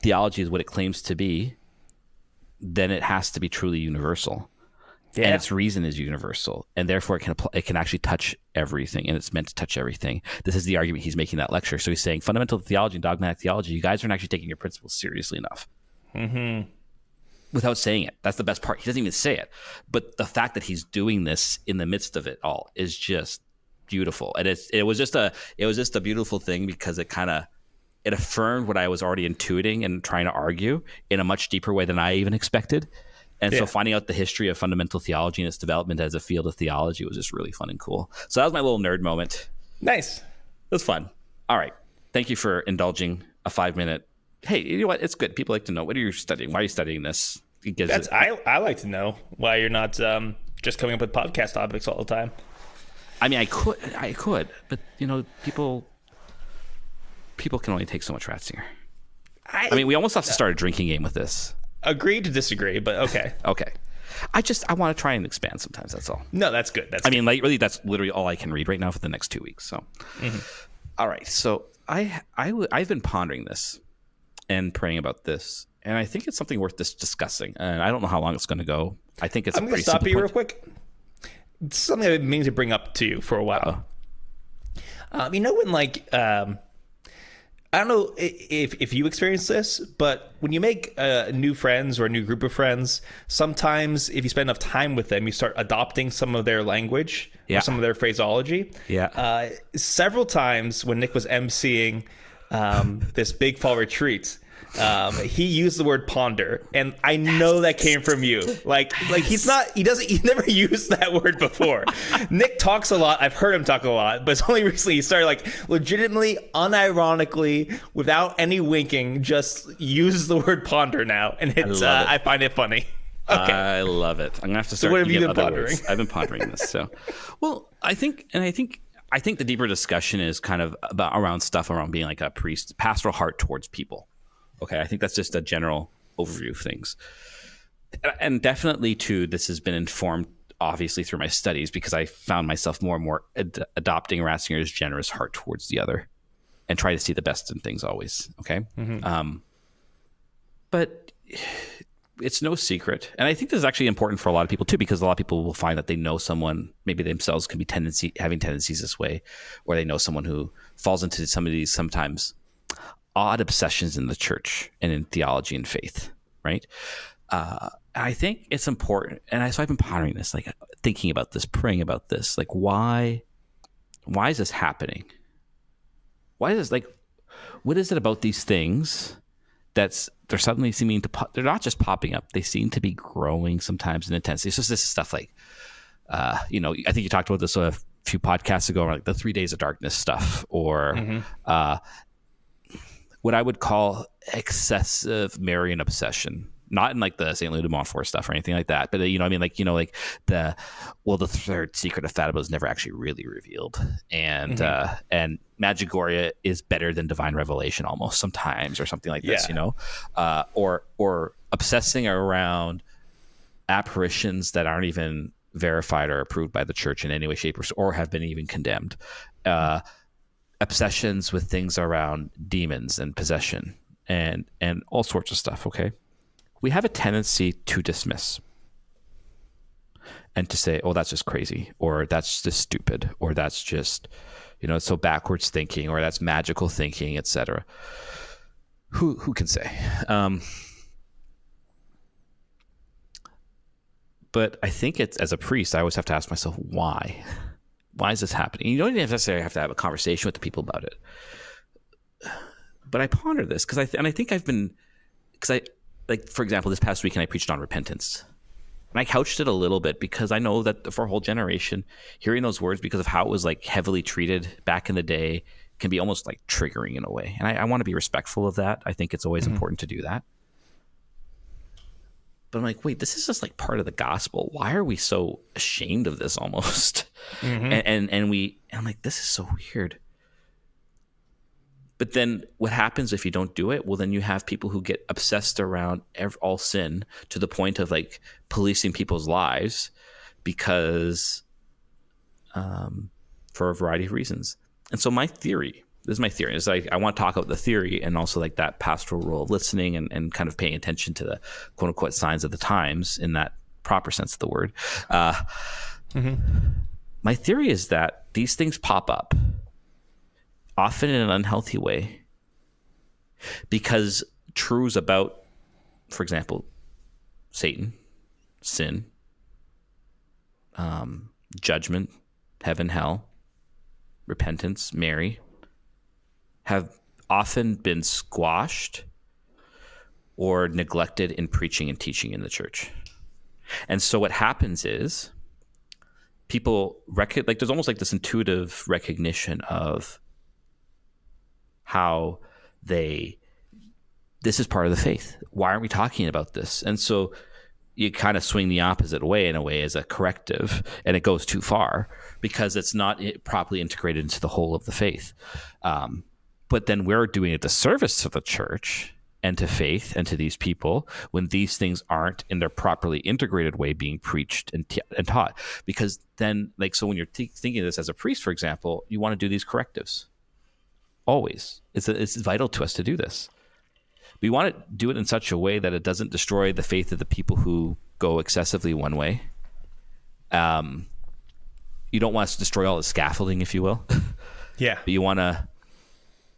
[0.01, 1.55] theology is what it claims to be,
[2.59, 4.49] then it has to be truly universal
[5.25, 9.07] and its reason is universal, and therefore it can apply, it can actually touch everything,
[9.07, 10.21] and it's meant to touch everything.
[10.43, 11.77] This is the argument he's making in that lecture.
[11.79, 14.93] So he's saying fundamental theology and dogmatic theology, you guys aren't actually taking your principles
[14.93, 15.67] seriously enough.
[16.15, 16.69] Mm-hmm.
[17.53, 18.79] Without saying it, that's the best part.
[18.79, 19.49] He doesn't even say it,
[19.89, 23.41] but the fact that he's doing this in the midst of it all is just
[23.87, 27.09] beautiful, and it's it was just a it was just a beautiful thing because it
[27.09, 27.45] kind of
[28.07, 31.73] it affirmed what I was already intuiting and trying to argue in a much deeper
[31.73, 32.87] way than I even expected.
[33.41, 33.59] And Yeah.
[33.59, 36.55] so finding out the history of fundamental theology and its development as a field of
[36.55, 38.11] theology was just really fun and cool.
[38.29, 39.49] So that was my little nerd moment.
[39.81, 40.17] Nice.
[40.19, 40.23] It
[40.71, 41.09] was fun.
[41.49, 41.73] All right.
[42.13, 44.07] Thank you for indulging a five minute.
[44.41, 45.01] Hey, you know what?
[45.03, 45.35] It's good.
[45.35, 45.83] People like to know.
[45.83, 46.51] What are you studying?
[46.51, 47.41] Why are you studying this?
[47.63, 48.37] That's it- I.
[48.45, 51.97] I like to know why you're not um, just coming up with podcast topics all
[51.97, 52.31] the time.
[53.21, 55.87] I mean, I could, I could, but you know, people,
[57.37, 58.61] people can only take so much Ratzinger.
[59.47, 61.55] I, I mean, we almost have to start a drinking game with this.
[61.89, 63.33] Agree to disagree, but okay.
[63.45, 63.71] Okay.
[64.33, 65.91] I just I want to try and expand sometimes.
[65.93, 66.23] That's all.
[66.31, 66.87] No, that's good.
[66.89, 69.09] That's I mean, like really, that's literally all I can read right now for the
[69.09, 69.65] next two weeks.
[69.69, 69.83] So,
[70.19, 70.39] Mm-hmm.
[70.97, 71.27] All right.
[71.27, 73.79] So I I w- I've been pondering this
[74.49, 77.53] and praying about this, and I think it's something worth dis- discussing.
[77.57, 78.97] And I don't know how long it's going to go.
[79.21, 79.55] I think it's.
[79.57, 80.63] I'm going to pretty stop you real quick.
[81.63, 83.85] It's something I've been meaning to bring up to you for a while.
[85.11, 86.57] Um, you know when like um,
[87.77, 91.99] I don't know if if you experience this, but when you make uh, new friends
[91.99, 95.31] or a new group of friends, sometimes if you spend enough time with them, you
[95.31, 97.59] start adopting some of their language Yeah.
[97.59, 98.71] or some of their phraseology.
[98.87, 99.05] Yeah.
[99.13, 102.05] Uh, several times when Nick was emceeing
[102.49, 104.39] um, this big fall retreat.
[104.79, 108.41] Um, he used the word ponder, and I know that came from you.
[108.65, 111.85] Like, like he's not, he doesn't, he never used that word before.
[112.29, 113.21] Nick talks a lot.
[113.21, 117.79] I've heard him talk a lot, but it's only recently he started like legitimately, unironically,
[117.93, 122.13] without any winking, just use the word ponder now, and it's, love uh, it.
[122.13, 122.85] I find it funny.
[123.29, 123.51] Okay.
[123.51, 124.39] I love it.
[124.41, 124.91] I'm gonna have to start.
[124.91, 125.81] what have you been other words.
[125.81, 125.89] pondering?
[125.89, 126.69] I've been pondering this.
[126.69, 126.89] So,
[127.41, 128.79] well, I think, and I think,
[129.11, 132.29] I think the deeper discussion is kind of about around stuff around being like a
[132.29, 134.06] priest, pastoral heart towards people.
[134.61, 136.95] Okay, I think that's just a general overview of things,
[138.19, 139.27] And- definitely too.
[139.27, 140.27] This has been informed
[140.59, 145.09] obviously through my studies because I found myself more and more ad- adopting Ratzinger's generous
[145.09, 146.07] heart towards the other,
[146.67, 148.29] and try to see the best in things always.
[148.39, 148.61] Okay,
[149.03, 149.43] um,
[150.71, 151.11] but
[152.19, 154.65] it's no secret, and I think this is actually important for a lot of people
[154.65, 157.59] too, because a lot of people will find that they know someone, maybe themselves can
[157.59, 159.21] be tendency having tendencies this way,
[159.65, 162.33] or they know someone who falls into some of these sometimes
[163.17, 166.11] odd obsessions in the church and in theology and faith,
[166.43, 166.65] right?
[167.29, 170.53] Uh, I think it's important, and I, so I've been pondering this, like
[170.83, 173.23] thinking about this, praying about this, like why,
[174.05, 175.03] why is this happening?
[176.37, 176.85] Why is this like,
[177.63, 179.17] what is it about these things
[179.73, 182.93] that's they're suddenly seeming to pop, they're not just popping up they seem to be
[182.93, 185.29] growing sometimes in intensity so this is stuff like
[186.09, 187.71] uh, you know i think you talked about this a
[188.03, 190.95] few podcasts ago like the three days of darkness stuff or
[191.45, 191.77] uh,
[193.27, 197.49] what i would call excessive marian obsession not in like the St.
[197.49, 199.57] Louis de Montfort stuff or anything like that, but uh, you know, I mean, like
[199.57, 200.53] you know, like the
[201.05, 203.79] well, the third secret of Fatima was never actually really revealed,
[204.11, 209.43] and uh, and Medjugorje is better than divine revelation almost sometimes, or something like this,
[209.43, 209.47] Yeah.
[209.47, 209.75] you know,
[210.17, 212.83] uh, or or obsessing around
[213.69, 217.63] apparitions that aren't even verified or approved by the church in any way, shape, or,
[217.77, 218.97] or have been even condemned.
[219.45, 219.79] Uh,
[220.59, 223.75] obsessions with things around demons and possession
[224.07, 225.67] and and all sorts of stuff.
[225.67, 225.91] Okay,
[226.61, 228.39] we have a tendency to dismiss
[230.35, 234.07] and to say, "Oh, that's just crazy," or "That's just stupid," or "That's just
[234.59, 237.65] you know so backwards thinking," or "That's magical thinking," etc.
[238.89, 239.69] Who who can say?
[240.07, 240.41] Um,
[244.31, 247.23] but I think it's as a priest, I always have to ask myself why.
[247.97, 248.67] Why is this happening?
[248.69, 250.95] You don't even necessarily have to have a conversation with the people about it.
[252.89, 254.73] But I ponder this because I th- and I think I've been
[255.33, 255.61] because I
[256.07, 258.23] like for example this past weekend I preached on repentance.
[258.91, 261.83] And I couched it a little bit because I know that for a whole generation,
[262.19, 265.43] hearing those words because of how it was like heavily treated back in the day
[265.79, 267.35] can be almost like triggering in a way.
[267.37, 268.81] And I, I want to be respectful of that.
[268.85, 269.53] I think it's always mm-hmm.
[269.53, 270.23] important to do that.
[272.49, 274.49] But I'm like, wait, this is just like part of the gospel.
[274.53, 277.09] Why are we so ashamed of this almost?
[277.73, 279.99] And, and and we, and I'm like, this is so weird.
[281.97, 283.85] But then what happens if you don't do it?
[283.85, 287.79] Well, then you have people who get obsessed around ev- all sin to the point
[287.79, 289.91] of like policing people's lives
[290.43, 291.43] because
[292.55, 293.09] um,
[293.51, 294.57] for a variety of reasons.
[294.91, 297.47] And so my theory, this is my theory, is like I want to talk about
[297.47, 300.73] the theory and also like that pastoral role of listening and, and kind of paying
[300.73, 301.39] attention to the
[301.75, 303.53] quote unquote signs of the times in that
[303.83, 304.73] proper sense of the word.
[305.09, 305.33] Uh,
[307.23, 309.33] My theory is that these things pop up
[310.77, 312.21] often in an unhealthy way
[313.69, 314.23] because
[314.55, 315.43] truths about,
[316.09, 316.63] for example,
[317.51, 317.93] Satan,
[318.61, 319.05] sin,
[320.75, 321.29] um,
[321.59, 322.09] judgment,
[322.61, 323.25] heaven, hell,
[324.25, 325.39] repentance, Mary,
[326.67, 326.89] have
[327.29, 329.05] often been squashed
[330.35, 332.91] or neglected in preaching and teaching in the church.
[333.87, 335.29] And so what happens is
[336.49, 340.19] people rec- like there's almost like this intuitive recognition of
[341.83, 342.39] how
[342.83, 343.37] they
[344.41, 345.37] this is part of the faith.
[345.51, 346.83] Why aren't we talking about this?
[346.83, 347.31] And so
[347.95, 351.23] you kind of swing the opposite way in a way as a corrective, and it
[351.23, 352.09] goes too far
[352.41, 355.31] because it's not properly integrated into the whole of the faith.
[355.81, 356.25] Um,
[356.69, 359.13] but then we're doing a disservice to the church
[359.43, 363.75] and to faith and to these people when these things aren't in their properly integrated
[363.77, 365.57] way being preached and, t- and taught.
[365.85, 369.03] Because then, like, so when you're t- thinking of this as a priest, for example,
[369.07, 370.25] you want to do these correctives.
[371.25, 373.49] Always, it's it's vital to us to do this
[374.41, 377.11] we want to do it in such a way that it doesn't destroy the faith
[377.11, 379.41] of the people who go excessively one way.
[380.51, 381.07] Um,
[382.11, 384.05] you don't want us to destroy all the scaffolding, if you will,
[384.77, 384.99] Yeah.
[385.03, 385.67] but you want to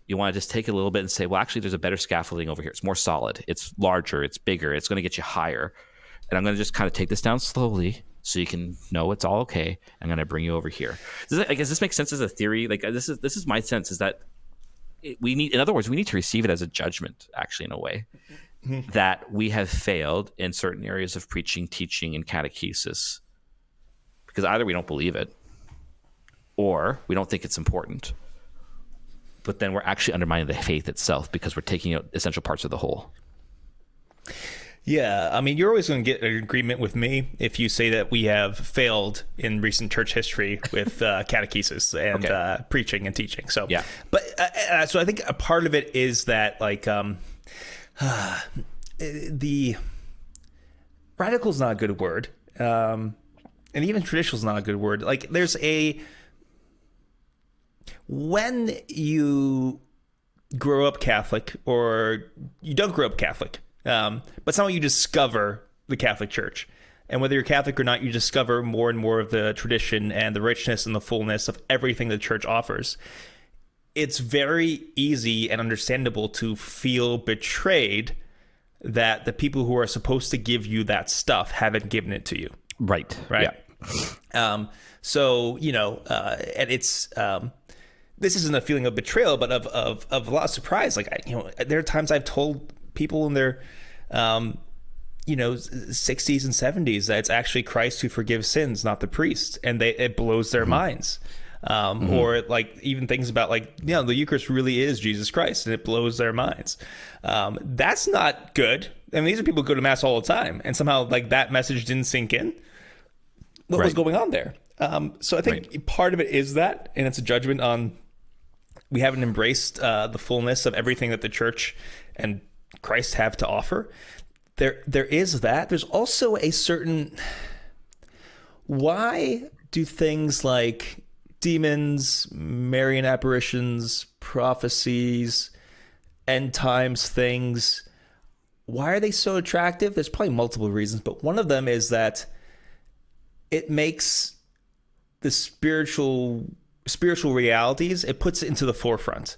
[0.10, 1.80] you want to just take it a little bit and say, well, actually, there's a
[1.80, 2.72] better scaffolding over here.
[2.72, 3.46] It's more solid.
[3.48, 4.24] It's larger.
[4.24, 4.74] It's bigger.
[4.74, 5.72] It's going to get you higher.
[6.30, 9.12] And I'm going to just kind of take this down slowly so you can know
[9.12, 9.78] it's all okay.
[10.02, 10.98] I'm going to bring you over here.
[11.30, 12.68] Does, I guess this makes sense as a theory.
[12.68, 14.22] Like uh, this is this is my sense is that
[15.04, 17.66] it, we need, in other words, we need to receive it as a judgment, actually,
[17.66, 18.06] in a way.
[18.92, 23.22] that we have failed in certain areas of preaching, teaching, and catechesis
[24.26, 25.34] because either we don't believe it
[26.58, 28.12] or we don't think it's important
[29.44, 32.72] but then we're actually undermining the faith itself because we're taking out essential parts of
[32.72, 33.12] the whole
[34.86, 37.90] Yeah, I mean, you're always going to get an agreement with me if you say
[37.92, 42.34] that we have failed in recent church history with uh, catechesis and Okay.
[42.34, 43.50] uh, preaching and teaching.
[43.50, 43.84] So, Yeah.
[44.10, 47.18] But uh, uh, so I think a part of it is that like um,
[48.98, 49.76] the
[51.18, 52.30] radical is not a good word,
[52.60, 53.16] um,
[53.74, 55.02] and even traditional is not a good word.
[55.04, 56.00] Like, there's a
[58.08, 59.80] when you
[60.58, 62.32] grow up Catholic or
[62.62, 66.68] you don't grow up Catholic, um, but somehow you discover the Catholic Church.
[67.08, 70.36] And whether you're Catholic or not, you discover more and more of the tradition and
[70.36, 72.98] the richness and the fullness of everything the church offers.
[73.96, 78.16] It's very easy and understandable to feel betrayed
[78.82, 82.40] that the people who are supposed to give you that stuff haven't given it to
[82.40, 83.44] you right right?
[83.44, 83.52] yeah
[84.34, 84.70] Um,
[85.02, 87.52] so you know, uh, and it's um,
[88.20, 90.98] this isn't a feeling of betrayal, but of of, of a lot of surprise.
[90.98, 93.62] Like I, you know, there are times I've told people in their,
[94.12, 94.58] um,
[95.26, 99.58] you know, sixties and seventies that it's actually Christ who forgives sins, not the priest,
[99.64, 101.20] and they it blows their minds.
[101.62, 105.66] Um, Or like even things about like you know the Eucharist really is Jesus Christ,
[105.66, 106.78] and it blows their minds.
[107.24, 108.88] Um, that's not good.
[109.12, 111.30] I mean, these are people who go to mass all the time, and somehow like
[111.30, 112.54] that message didn't sink in
[113.68, 114.54] what was going on there.
[114.80, 117.92] Um, so I think part of it is that, and it's a judgment on
[118.92, 121.76] we haven't embraced uh, the fullness of everything that the church
[122.16, 122.42] and
[122.82, 123.90] Christ have to offer.
[124.58, 125.70] There, there is that.
[125.70, 127.16] There's also a certain.
[128.66, 131.04] Why do things like
[131.40, 135.52] demons, Marian apparitions, prophecies,
[136.28, 137.88] end times things?
[138.66, 139.96] Why are they so attractive?
[139.96, 142.26] There's probably multiple reasons, but one of them is that
[143.50, 144.36] it makes
[145.22, 146.46] the spiritual
[146.90, 149.38] spiritual realities it puts it into the forefront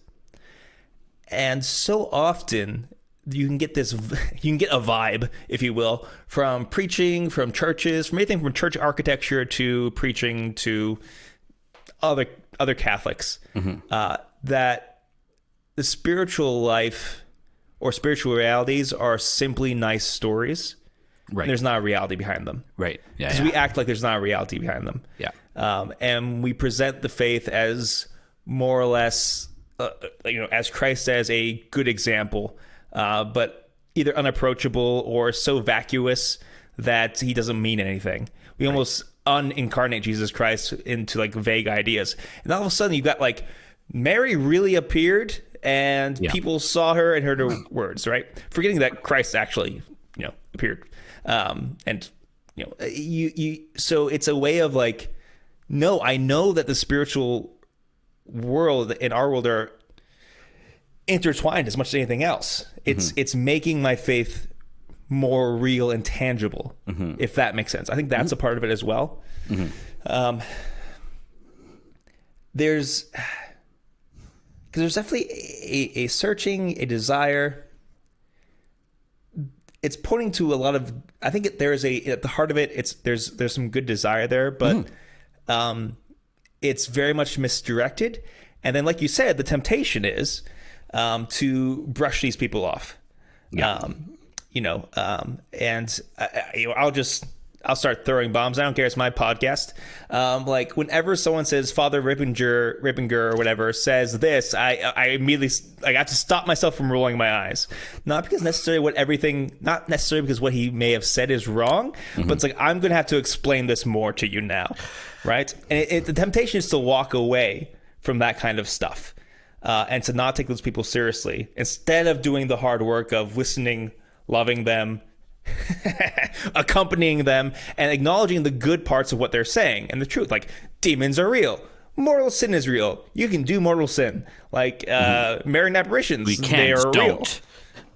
[1.27, 2.87] and so often
[3.29, 3.93] you can get this
[4.41, 8.53] you can get a vibe if you will from preaching from churches from anything from
[8.53, 10.97] church architecture to preaching to
[12.01, 12.25] other
[12.59, 13.39] other catholics
[13.91, 15.03] uh, that
[15.75, 17.21] the spiritual life
[17.79, 20.75] or spiritual realities are simply nice stories
[21.31, 23.45] right and there's not a reality behind them right yeah, because yeah.
[23.45, 25.03] we act like there's not a reality behind them.
[25.19, 25.29] Yeah.
[25.55, 28.07] Um, and we present the faith as
[28.45, 29.47] more or less,
[29.79, 29.89] uh,
[30.25, 32.57] you know, as Christ as a good example,
[32.93, 36.39] uh, but either unapproachable or so vacuous
[36.77, 38.29] that he doesn't mean anything.
[38.57, 43.05] We almost unincarnate Jesus Christ into like vague ideas, and all of a sudden you've
[43.05, 43.43] got like
[43.93, 46.31] Mary really appeared, and Yeah.
[46.31, 48.25] people saw her and heard her words, right?
[48.49, 49.81] Forgetting that Christ actually,
[50.17, 50.85] you know, appeared,
[51.25, 52.09] um, and
[52.55, 53.61] you know, you you.
[53.77, 55.13] So it's a way of like,
[55.71, 57.55] no, I know that the spiritual
[58.25, 59.71] world in our world are
[61.07, 62.65] intertwined as much as anything else.
[62.83, 63.19] It's mm-hmm.
[63.19, 64.47] it's making my faith
[65.07, 67.13] more real and tangible, mm-hmm.
[67.19, 67.89] if that makes sense.
[67.89, 68.39] I think that's mm-hmm.
[68.39, 69.21] a part of it as well.
[70.05, 70.41] Um,
[72.53, 75.29] there's because there's definitely
[75.63, 77.65] a, a searching, a desire.
[79.81, 80.91] It's pointing to a lot of.
[81.21, 82.71] I think it, there is a at the heart of it.
[82.73, 84.87] It's there's there's some good desire there, but mm.
[85.47, 85.97] Um,
[86.61, 88.23] it's very much misdirected.
[88.63, 90.43] And then, like you said, the temptation is
[90.93, 92.97] um, to brush these people off.
[93.79, 94.17] Um,
[94.51, 97.25] you know, um, and I, I, you know, I'll just
[97.63, 98.57] I'll start throwing bombs.
[98.57, 98.85] I don't care.
[98.85, 99.73] It's my podcast.
[100.09, 105.49] Um, like whenever someone says Father Ripperger, Ripperger or whatever says this, I I immediately
[105.85, 107.67] I got to stop myself from rolling my eyes.
[108.05, 111.95] Not because necessarily what everything, not necessarily because what he may have said is wrong,
[112.15, 114.75] but it's like I'm going to have to explain this more to you now,
[115.23, 115.53] right?
[115.69, 119.13] And it, it, the temptation is to walk away from that kind of stuff.
[119.63, 123.37] Uh, and to not take those people seriously instead of doing the hard work of
[123.37, 123.91] listening,
[124.27, 124.99] loving them,
[126.55, 130.31] accompanying them and acknowledging the good parts of what they're saying and the truth.
[130.31, 130.47] Like
[130.81, 131.59] demons are real.
[131.95, 133.03] Mortal sin is real.
[133.13, 134.25] You can do mortal sin.
[134.51, 136.27] Like uh Marian apparitions.
[136.27, 137.07] we they can't are real.
[137.07, 137.41] don't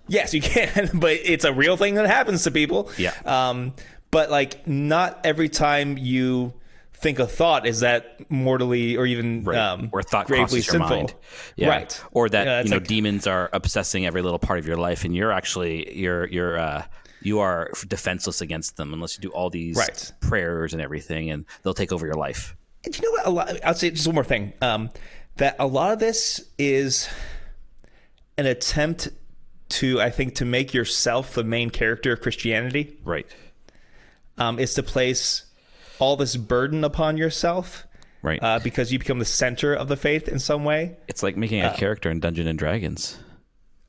[0.07, 2.91] Yes, you can, but it's a real thing that happens to people.
[2.97, 3.13] Yeah.
[3.25, 3.73] Um,
[4.11, 6.53] but like not every time you
[6.93, 9.57] think a thought is that mortally or even Right.
[9.57, 10.89] um, or thought gravely sinful.
[10.89, 11.13] mind.
[11.55, 11.69] Yeah.
[11.69, 12.01] Right.
[12.11, 15.05] Or that Yeah, you know like- demons are obsessing every little part of your life,
[15.05, 16.83] and you're actually you're you're uh,
[17.25, 20.11] you are defenseless against them unless you do all these Right.
[20.21, 22.55] prayers and everything, and they'll take over your life.
[22.83, 23.25] And you know what?
[23.25, 23.59] A lot.
[23.65, 24.53] I'll say just one more thing.
[24.61, 24.89] Um,
[25.37, 27.09] that a lot of this is
[28.37, 29.09] an attempt
[29.69, 32.97] to, I think, to make yourself the main character of Christianity.
[33.03, 33.25] Right.
[34.37, 35.43] Um, is to place
[35.99, 37.87] all this burden upon yourself
[38.21, 38.39] Right.
[38.43, 40.97] uh, because you become the center of the faith in some way.
[41.07, 43.17] it's like making uh, a character in Dungeon and Dragons.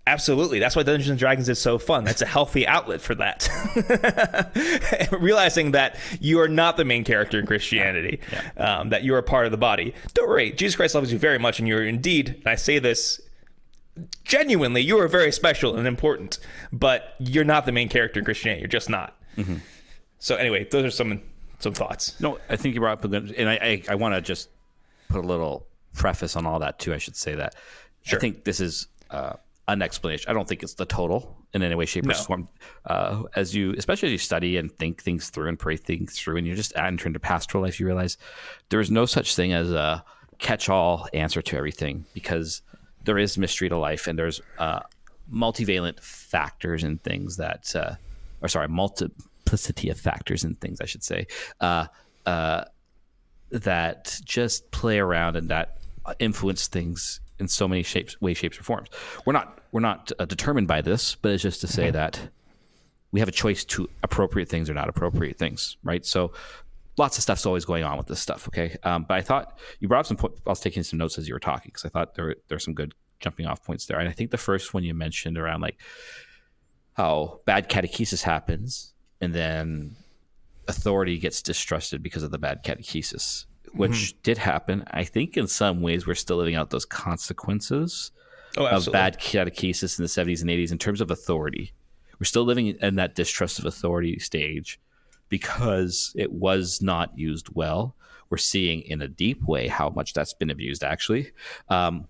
[0.09, 0.61] Absolutely.
[0.61, 2.04] That's why Dungeons and Dragons is so fun.
[2.04, 3.48] That's a healthy outlet for that.
[5.20, 8.20] Realizing that you are not the main character in Christianity,
[8.57, 9.94] um, that you are a part of the body.
[10.14, 13.20] Don't worry, Jesus Christ loves you very much, and you're indeed, and I say this
[14.24, 16.38] genuinely, you are very special and important,
[16.72, 18.61] but you're not the main character in Christianity.
[18.61, 19.16] You're just not.
[20.18, 21.20] So, anyway, those are some
[21.59, 22.18] some thoughts.
[22.20, 24.48] No, I think you brought up and I I, I want to just
[25.09, 26.94] put a little preface on all that too.
[26.94, 27.54] I should say that
[28.12, 29.34] I think this is uh,
[29.69, 30.31] an explanation.
[30.31, 32.49] I don't think it's the total in any way, shape, or form.
[32.85, 36.37] Uh, as you, especially as you study and think things through and pray things through,
[36.37, 38.17] and you're just entering into pastoral life, you realize
[38.69, 40.05] there is no such thing as a
[40.39, 42.62] catch-all answer to everything because
[43.05, 44.81] there is mystery to life, and there's uh,
[45.33, 47.95] multivalent factors and things that, uh,
[48.43, 51.27] or sorry, multiplicity of factors and things, I should say.
[51.61, 51.87] Uh,
[52.25, 52.64] uh,
[53.51, 55.79] that just play around and that
[56.19, 58.89] influence things in so many shapes, ways, shapes, or forms.
[59.24, 62.28] We're not we're not uh, determined by this, but it's just to say that
[63.12, 66.05] we have a choice to appropriate things or not appropriate things, right?
[66.05, 66.32] So
[66.97, 68.49] lots of stuff's always going on with this stuff.
[68.49, 70.16] Okay, um, but I thought you brought up some.
[70.16, 72.37] Po- I was taking some notes as you were talking because I thought there were,
[72.49, 73.99] there's some good jumping off points there.
[73.99, 75.78] And I think the first one you mentioned around like
[76.95, 79.97] how bad catechesis happens, and then
[80.68, 83.47] authority gets distrusted because of the bad catechesis,
[83.77, 84.85] which did happen.
[84.91, 88.11] I think in some ways we're still living out those consequences
[88.59, 91.72] Oh, of bad catechesis in the 70s and 80s in terms of authority.
[92.18, 94.81] We're still living in that distrust of authority stage
[95.29, 97.95] because it was not used well.
[98.31, 101.33] We're seeing in a deep way how much that's been abused, actually.
[101.68, 102.09] Um,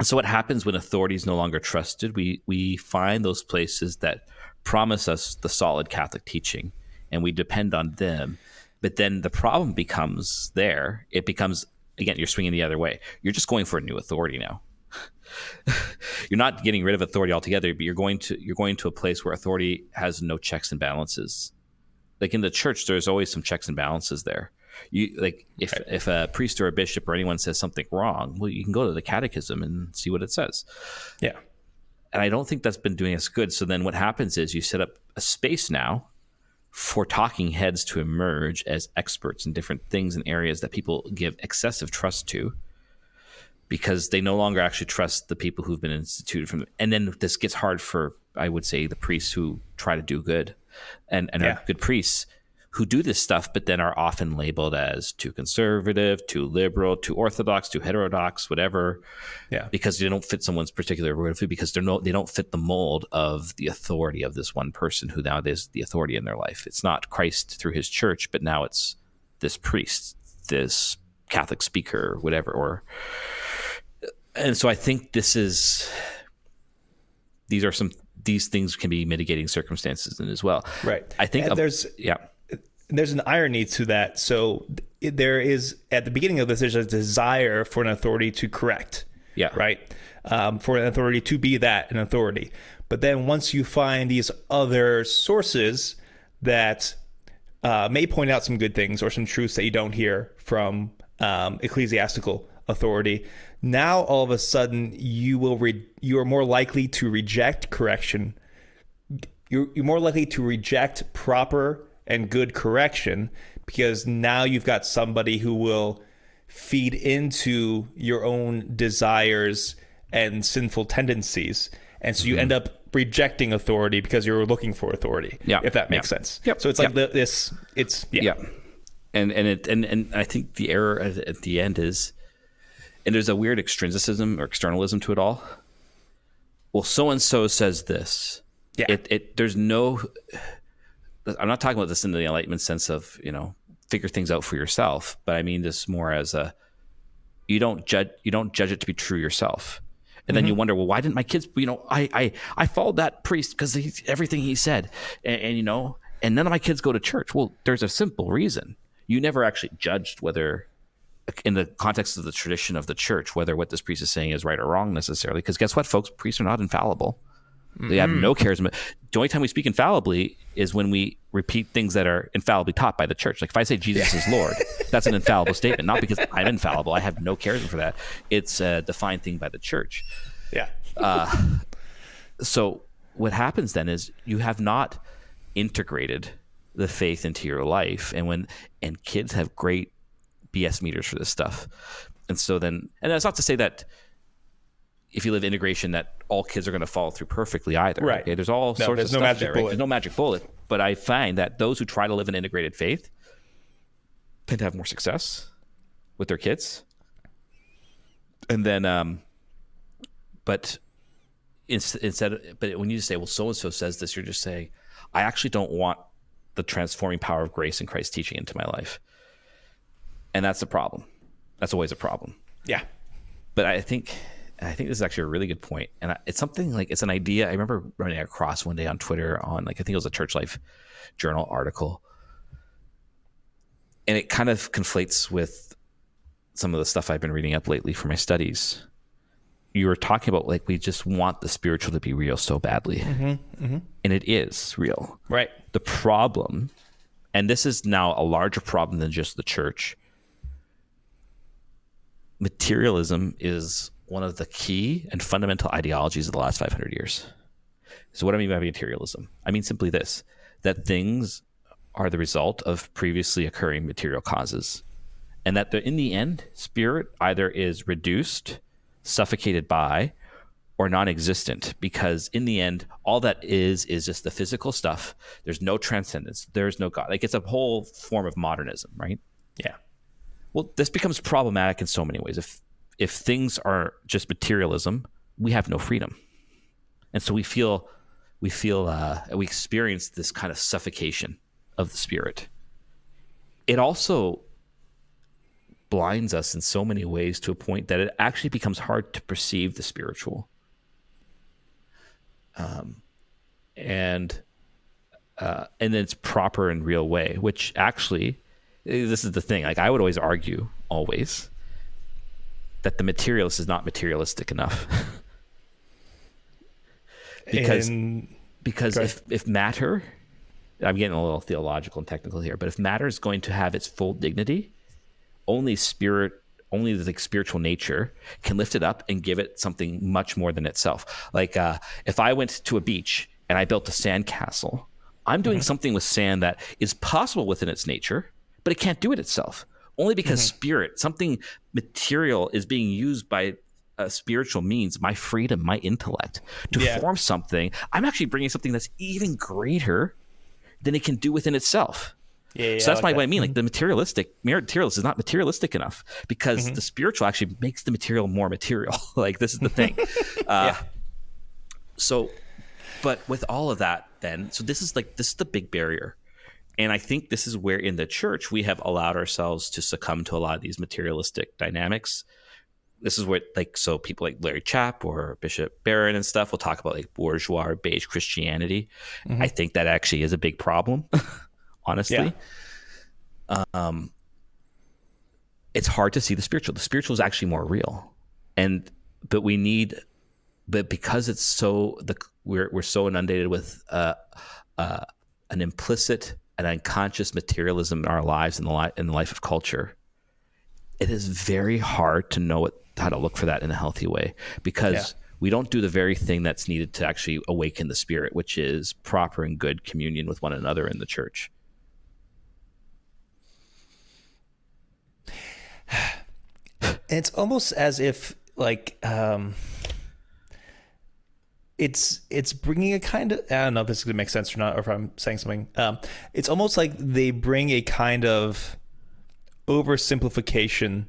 [0.00, 2.16] so, what happens when authority is no longer trusted?
[2.16, 4.26] We we find those places that
[4.64, 6.72] promise us the solid Catholic teaching,
[7.12, 8.38] and we depend on them.
[8.84, 11.06] But then the problem becomes there.
[11.10, 11.64] It becomes
[11.96, 13.00] again, you're swinging the other way.
[13.22, 14.60] You're just going for a new authority now
[16.30, 18.92] you're not getting rid of authority altogether, but you're going to you're going to a
[18.92, 21.52] place where authority has no checks and balances.
[22.20, 24.52] Like in the church, there's always some checks and balances there.
[24.90, 28.50] You like if if a priest or a bishop or anyone says something wrong, well,
[28.50, 30.64] you can go to the catechism and see what it says.
[31.20, 31.36] yeah.
[32.12, 33.52] And I don't think that's been doing us good.
[33.52, 36.06] So then what happens is you set up a space now
[36.74, 41.36] for talking heads to emerge as experts in different things and areas that people give
[41.38, 42.52] excessive trust to
[43.68, 46.68] because they no longer actually trust the people who've been instituted from them.
[46.80, 50.20] and then this gets hard for I would say the priests who try to do
[50.20, 50.56] good
[51.08, 51.50] and, and Yeah.
[51.52, 52.26] are good priests
[52.74, 57.14] who do this stuff but then are often labeled as too conservative, too liberal, too
[57.14, 59.00] orthodox, too heterodox, whatever
[59.50, 59.68] Yeah.
[59.70, 63.06] because they don't fit someone's particular worldview because they're no they don't fit the mold
[63.12, 66.66] of the authority of this one person who now is the authority in their life.
[66.66, 68.96] It's not Christ through his church, but now it's
[69.40, 70.16] this priest,
[70.48, 70.96] this
[71.28, 72.50] Catholic speaker, whatever.
[72.50, 72.82] Or
[74.34, 75.88] and so I think this is
[77.48, 77.92] these are some
[78.24, 80.64] these things can be mitigating circumstances in as well.
[80.82, 81.04] Right.
[81.18, 82.16] I think there's yeah.
[82.88, 84.18] There's an irony to that.
[84.18, 84.66] So
[85.00, 89.04] there is at the beginning of this, there's a desire for an authority to correct.
[89.34, 89.50] Yeah.
[89.54, 89.80] Right.
[90.24, 92.50] Um, for an authority to be that an authority,
[92.88, 95.96] but then once you find these other sources
[96.40, 96.94] that
[97.62, 100.92] uh, may point out some good things or some truths that you don't hear from
[101.20, 103.26] um, ecclesiastical authority.
[103.60, 108.34] Now all of a sudden you will re- you are more likely to reject correction
[109.54, 113.30] you're, you're more likely to reject proper and good correction
[113.66, 116.02] because now you've got somebody who will
[116.46, 119.74] feed into your own desires
[120.12, 121.70] and sinful tendencies.
[122.00, 125.38] And so you end up rejecting authority because you're looking for authority.
[125.40, 125.50] Mm-hmm.
[125.50, 126.16] Yeah, If that makes yeah.
[126.16, 126.40] sense.
[126.44, 127.12] Yep, So it's like yep.
[127.12, 128.22] this, it's, yeah.
[128.22, 128.34] yeah
[129.14, 132.12] and and it and, and i think the error at, at the end is
[133.06, 135.42] and there's a weird extrinsicism or externalism to it all
[136.72, 138.42] well so and so says this
[138.76, 138.86] Yeah.
[138.88, 140.02] it, it there's no
[141.38, 143.54] i'm not talking about this in the enlightenment sense of you know
[143.88, 146.54] figure things out for yourself but i mean this more as a
[147.48, 149.80] you don't judge you don't judge it to be true yourself.
[150.26, 150.58] And then you mm-hmm.
[150.58, 154.02] wonder well why didn't my kids you know i i i followed that priest because
[154.06, 154.90] everything he said.
[155.24, 157.34] And, and you know and none of my kids go to church.
[157.34, 158.76] Well there's a simple reason.
[159.06, 160.66] You never actually judged whether
[161.44, 164.30] in the context of the tradition of the church whether what this priest is saying
[164.30, 166.10] is right or wrong necessarily because guess what folks?
[166.10, 167.18] Priests are not infallible
[167.80, 168.48] they have no mm-hmm.
[168.48, 168.74] charisma
[169.14, 172.98] the only time we speak infallibly is when we repeat things that are infallibly taught
[172.98, 173.40] by the church.
[173.40, 174.54] Like if i say jesus is lord
[174.90, 176.92] that's an infallible statement not because i'm infallible.
[176.92, 177.96] I have no charisma for that.
[178.30, 180.04] It's a defined thing by the church.
[180.52, 180.68] Yeah.
[180.96, 181.30] Uh,
[182.40, 182.82] so
[183.14, 184.98] what happens then is you have not
[185.54, 186.30] integrated
[186.74, 188.48] the faith into your life and when
[188.82, 189.92] and kids have great
[190.52, 191.68] bs meters for this stuff.
[192.28, 193.84] And so then and that's not to say that
[195.14, 198.22] if you live integration that all kids are going to follow through perfectly either Right.
[198.22, 198.34] okay?
[198.34, 199.60] there's all No, sorts there's of no stuff magic there, right?
[199.60, 199.70] bullet.
[199.70, 202.74] there's no magic bullet but i find that those who try to live an integrated
[202.74, 203.08] faith
[204.46, 205.50] tend to have more success
[206.18, 206.82] with their kids
[208.50, 209.22] and then um
[210.44, 210.78] but
[211.68, 214.68] instead of, but when you say well so and so says this you're just saying
[215.14, 215.98] i actually don't want
[216.56, 219.00] the transforming power of grace and christ's teaching into my life
[220.34, 221.04] and that's a problem
[221.58, 222.34] that's always a problem
[222.66, 222.82] Yeah.
[223.54, 224.14] but i think
[224.66, 225.90] i think this is actually a really good point.
[226.00, 228.98] And I, it's something like it's an idea i remember running across one day on
[228.98, 230.58] twitter on like i think it was a church life
[231.16, 232.02] journal article.
[234.06, 235.74] And it kind of conflates with
[236.54, 238.86] some of the stuff i've been reading up lately for my studies.
[239.72, 242.98] You were talking about like we just want the spiritual to be real so badly.
[242.98, 243.78] Mm-hmm, mm-hmm.
[244.04, 245.18] And it is real.
[245.28, 245.50] Right.
[245.72, 246.70] the problem
[247.34, 249.96] and this is now a larger problem than just the church
[252.38, 257.26] materialism is one of the key and fundamental ideologies of the last 500 years.
[258.12, 260.22] So what do i mean by materialism i mean simply this
[260.62, 261.42] that things
[261.94, 264.82] are the result of previously occurring material causes
[265.44, 268.60] and that the, in the end spirit either is reduced
[269.02, 270.12] suffocated by
[270.78, 275.14] or non-existent because in the end all that is is just the physical stuff.
[275.44, 276.48] There's no transcendence.
[276.52, 277.10] There's no god.
[277.10, 279.20] Like it's a whole form of modernism right?
[279.56, 279.74] Yeah.
[280.52, 282.38] well this becomes problematic in so many ways.
[282.38, 282.60] If
[282.98, 285.06] if things are just materialism
[285.38, 286.16] we have no freedom.
[287.12, 287.88] And so we feel
[288.40, 291.38] we feel uh, we experience this kind of suffocation
[291.78, 292.48] of the spirit.
[293.66, 294.40] It also
[295.90, 299.22] blinds us in so many ways to a point that it actually becomes hard to
[299.22, 300.48] perceive the spiritual.
[302.56, 303.02] Um,
[303.76, 304.40] and
[305.38, 308.40] uh, in its proper and real way which actually
[308.84, 309.64] this is the thing.
[309.64, 311.50] Like i would always argue always
[312.84, 314.86] that the materialist is not materialistic enough.
[317.50, 317.90] Because
[318.62, 320.02] because if, if matter
[320.82, 323.74] i'm getting a little theological and technical here but if matter is going to have
[323.74, 324.72] its full dignity
[325.46, 326.32] only spirit
[326.72, 328.12] only the like, spiritual nature
[328.42, 331.30] can lift it up and give it something much more than itself.
[331.32, 334.88] Like uh, if i went to a beach and i built a sand castle
[335.26, 338.32] i'm doing something with sand that is possible within its nature
[338.64, 339.66] but it can't do it itself
[339.98, 341.38] only because spirit something
[341.72, 343.54] material is being used by
[343.98, 346.40] a spiritual means my freedom my intellect
[346.72, 346.98] to Yeah.
[346.98, 350.14] form something i'm actually bringing something that's even greater
[350.82, 352.14] than it can do within itself
[352.56, 353.40] yeah, yeah, so that's like why what I mean.
[353.40, 356.74] Like the materialistic, materialist is not materialistic enough because Mm-hmm.
[356.74, 358.94] the spiritual actually makes the material more material.
[359.16, 359.98] like this is the thing.
[360.46, 360.74] uh,
[361.96, 362.30] So,
[363.02, 366.14] but with all of that, then so this is like this is the big barrier,
[366.78, 370.24] and I think this is where in the church we have allowed ourselves to succumb
[370.24, 372.24] to a lot of these materialistic dynamics.
[373.00, 376.58] This is what like so people like Larry Chapp or Bishop Barron and stuff will
[376.58, 378.88] talk about like bourgeois or beige Christianity.
[379.28, 379.42] Mm-hmm.
[379.42, 381.04] I think that actually is a big problem,
[381.86, 382.32] honestly
[383.72, 384.10] Um,
[385.74, 386.74] it's hard to see the spiritual.
[386.74, 388.14] The spiritual is actually more real,
[388.56, 388.90] and
[389.28, 389.94] but we need,
[390.68, 394.14] but because it's so the we're we're so inundated with uh,
[394.78, 395.04] uh,
[395.50, 399.40] an implicit and unconscious materialism in our lives in the li- in the life of
[399.40, 399.96] culture.
[401.00, 404.06] It is very hard to know what, how to look for that in a healthy
[404.06, 405.20] way because Yeah.
[405.40, 408.92] we don't do the very thing that's needed to actually awaken the spirit, which is
[408.92, 411.50] proper and good communion with one another in the church.
[417.08, 419.54] It's almost as if like um
[421.78, 424.54] it's it's bringing a kind of I don't know if this is gonna make sense
[424.54, 425.68] or not, or if I'm saying something.
[425.76, 425.98] Um,
[426.32, 428.76] it's almost like they bring a kind of
[429.66, 431.06] oversimplification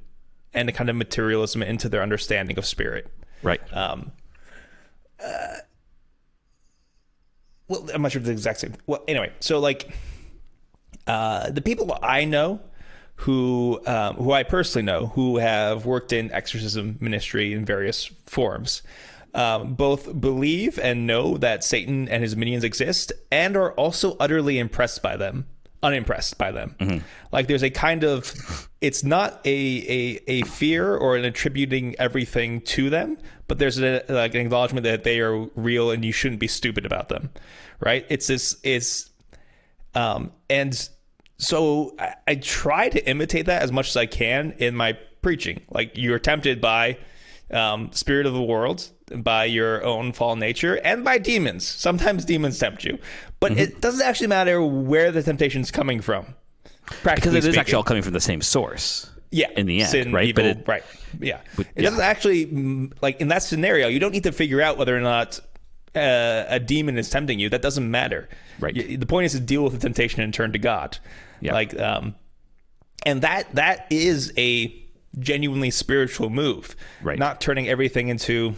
[0.53, 3.11] and a kind of materialism into their understanding of spirit.
[3.43, 3.61] Right.
[3.73, 4.11] Um,
[7.67, 8.73] well, I'm not sure if the exact same.
[8.87, 9.89] Well, anyway, so like
[11.07, 12.61] uh, the people I know
[13.17, 18.81] who um, who I personally know who have worked in exorcism ministry in various forms.
[19.35, 24.57] Um, both believe and know that Satan and his minions exist, and are also utterly
[24.57, 25.45] impressed by them.
[25.83, 26.75] unimpressed by them.
[27.31, 32.61] Like there's a kind of it's not a, a a fear or an attributing everything
[32.61, 33.17] to them,
[33.47, 36.85] but there's a, like an acknowledgement that they are real and you shouldn't be stupid
[36.85, 37.29] about them.
[37.79, 38.05] Right?
[38.09, 39.11] It's this it's
[39.93, 40.89] um and
[41.37, 45.61] so I, I try to imitate that as much as I can in my preaching.
[45.69, 46.97] Like you're tempted by
[47.51, 51.65] um, spirit of the world, by your own fallen nature, and by demons.
[51.65, 52.97] Sometimes demons tempt you,
[53.39, 56.35] but it doesn't actually matter where the temptation is coming from.
[57.03, 57.59] because it is speaking.
[57.59, 59.09] actually all coming from the same source.
[59.31, 60.27] yeah, in the end, sin, right?
[60.27, 60.83] Evil, But it- right,
[61.19, 61.39] yeah.
[61.57, 61.83] it yeah.
[61.83, 63.87] doesn't actually mm, like in that scenario.
[63.87, 65.39] You don't need to figure out whether or not
[65.95, 67.49] uh, a demon is tempting you.
[67.49, 68.27] That doesn't matter.
[68.59, 68.99] Right.
[68.99, 70.97] The point is to deal with the temptation and turn to God.
[71.41, 71.53] Yeah.
[71.53, 72.15] Like, um,
[73.05, 74.73] and that that is a
[75.19, 76.75] genuinely spiritual move.
[77.01, 77.19] Right.
[77.19, 78.55] Not turning everything into.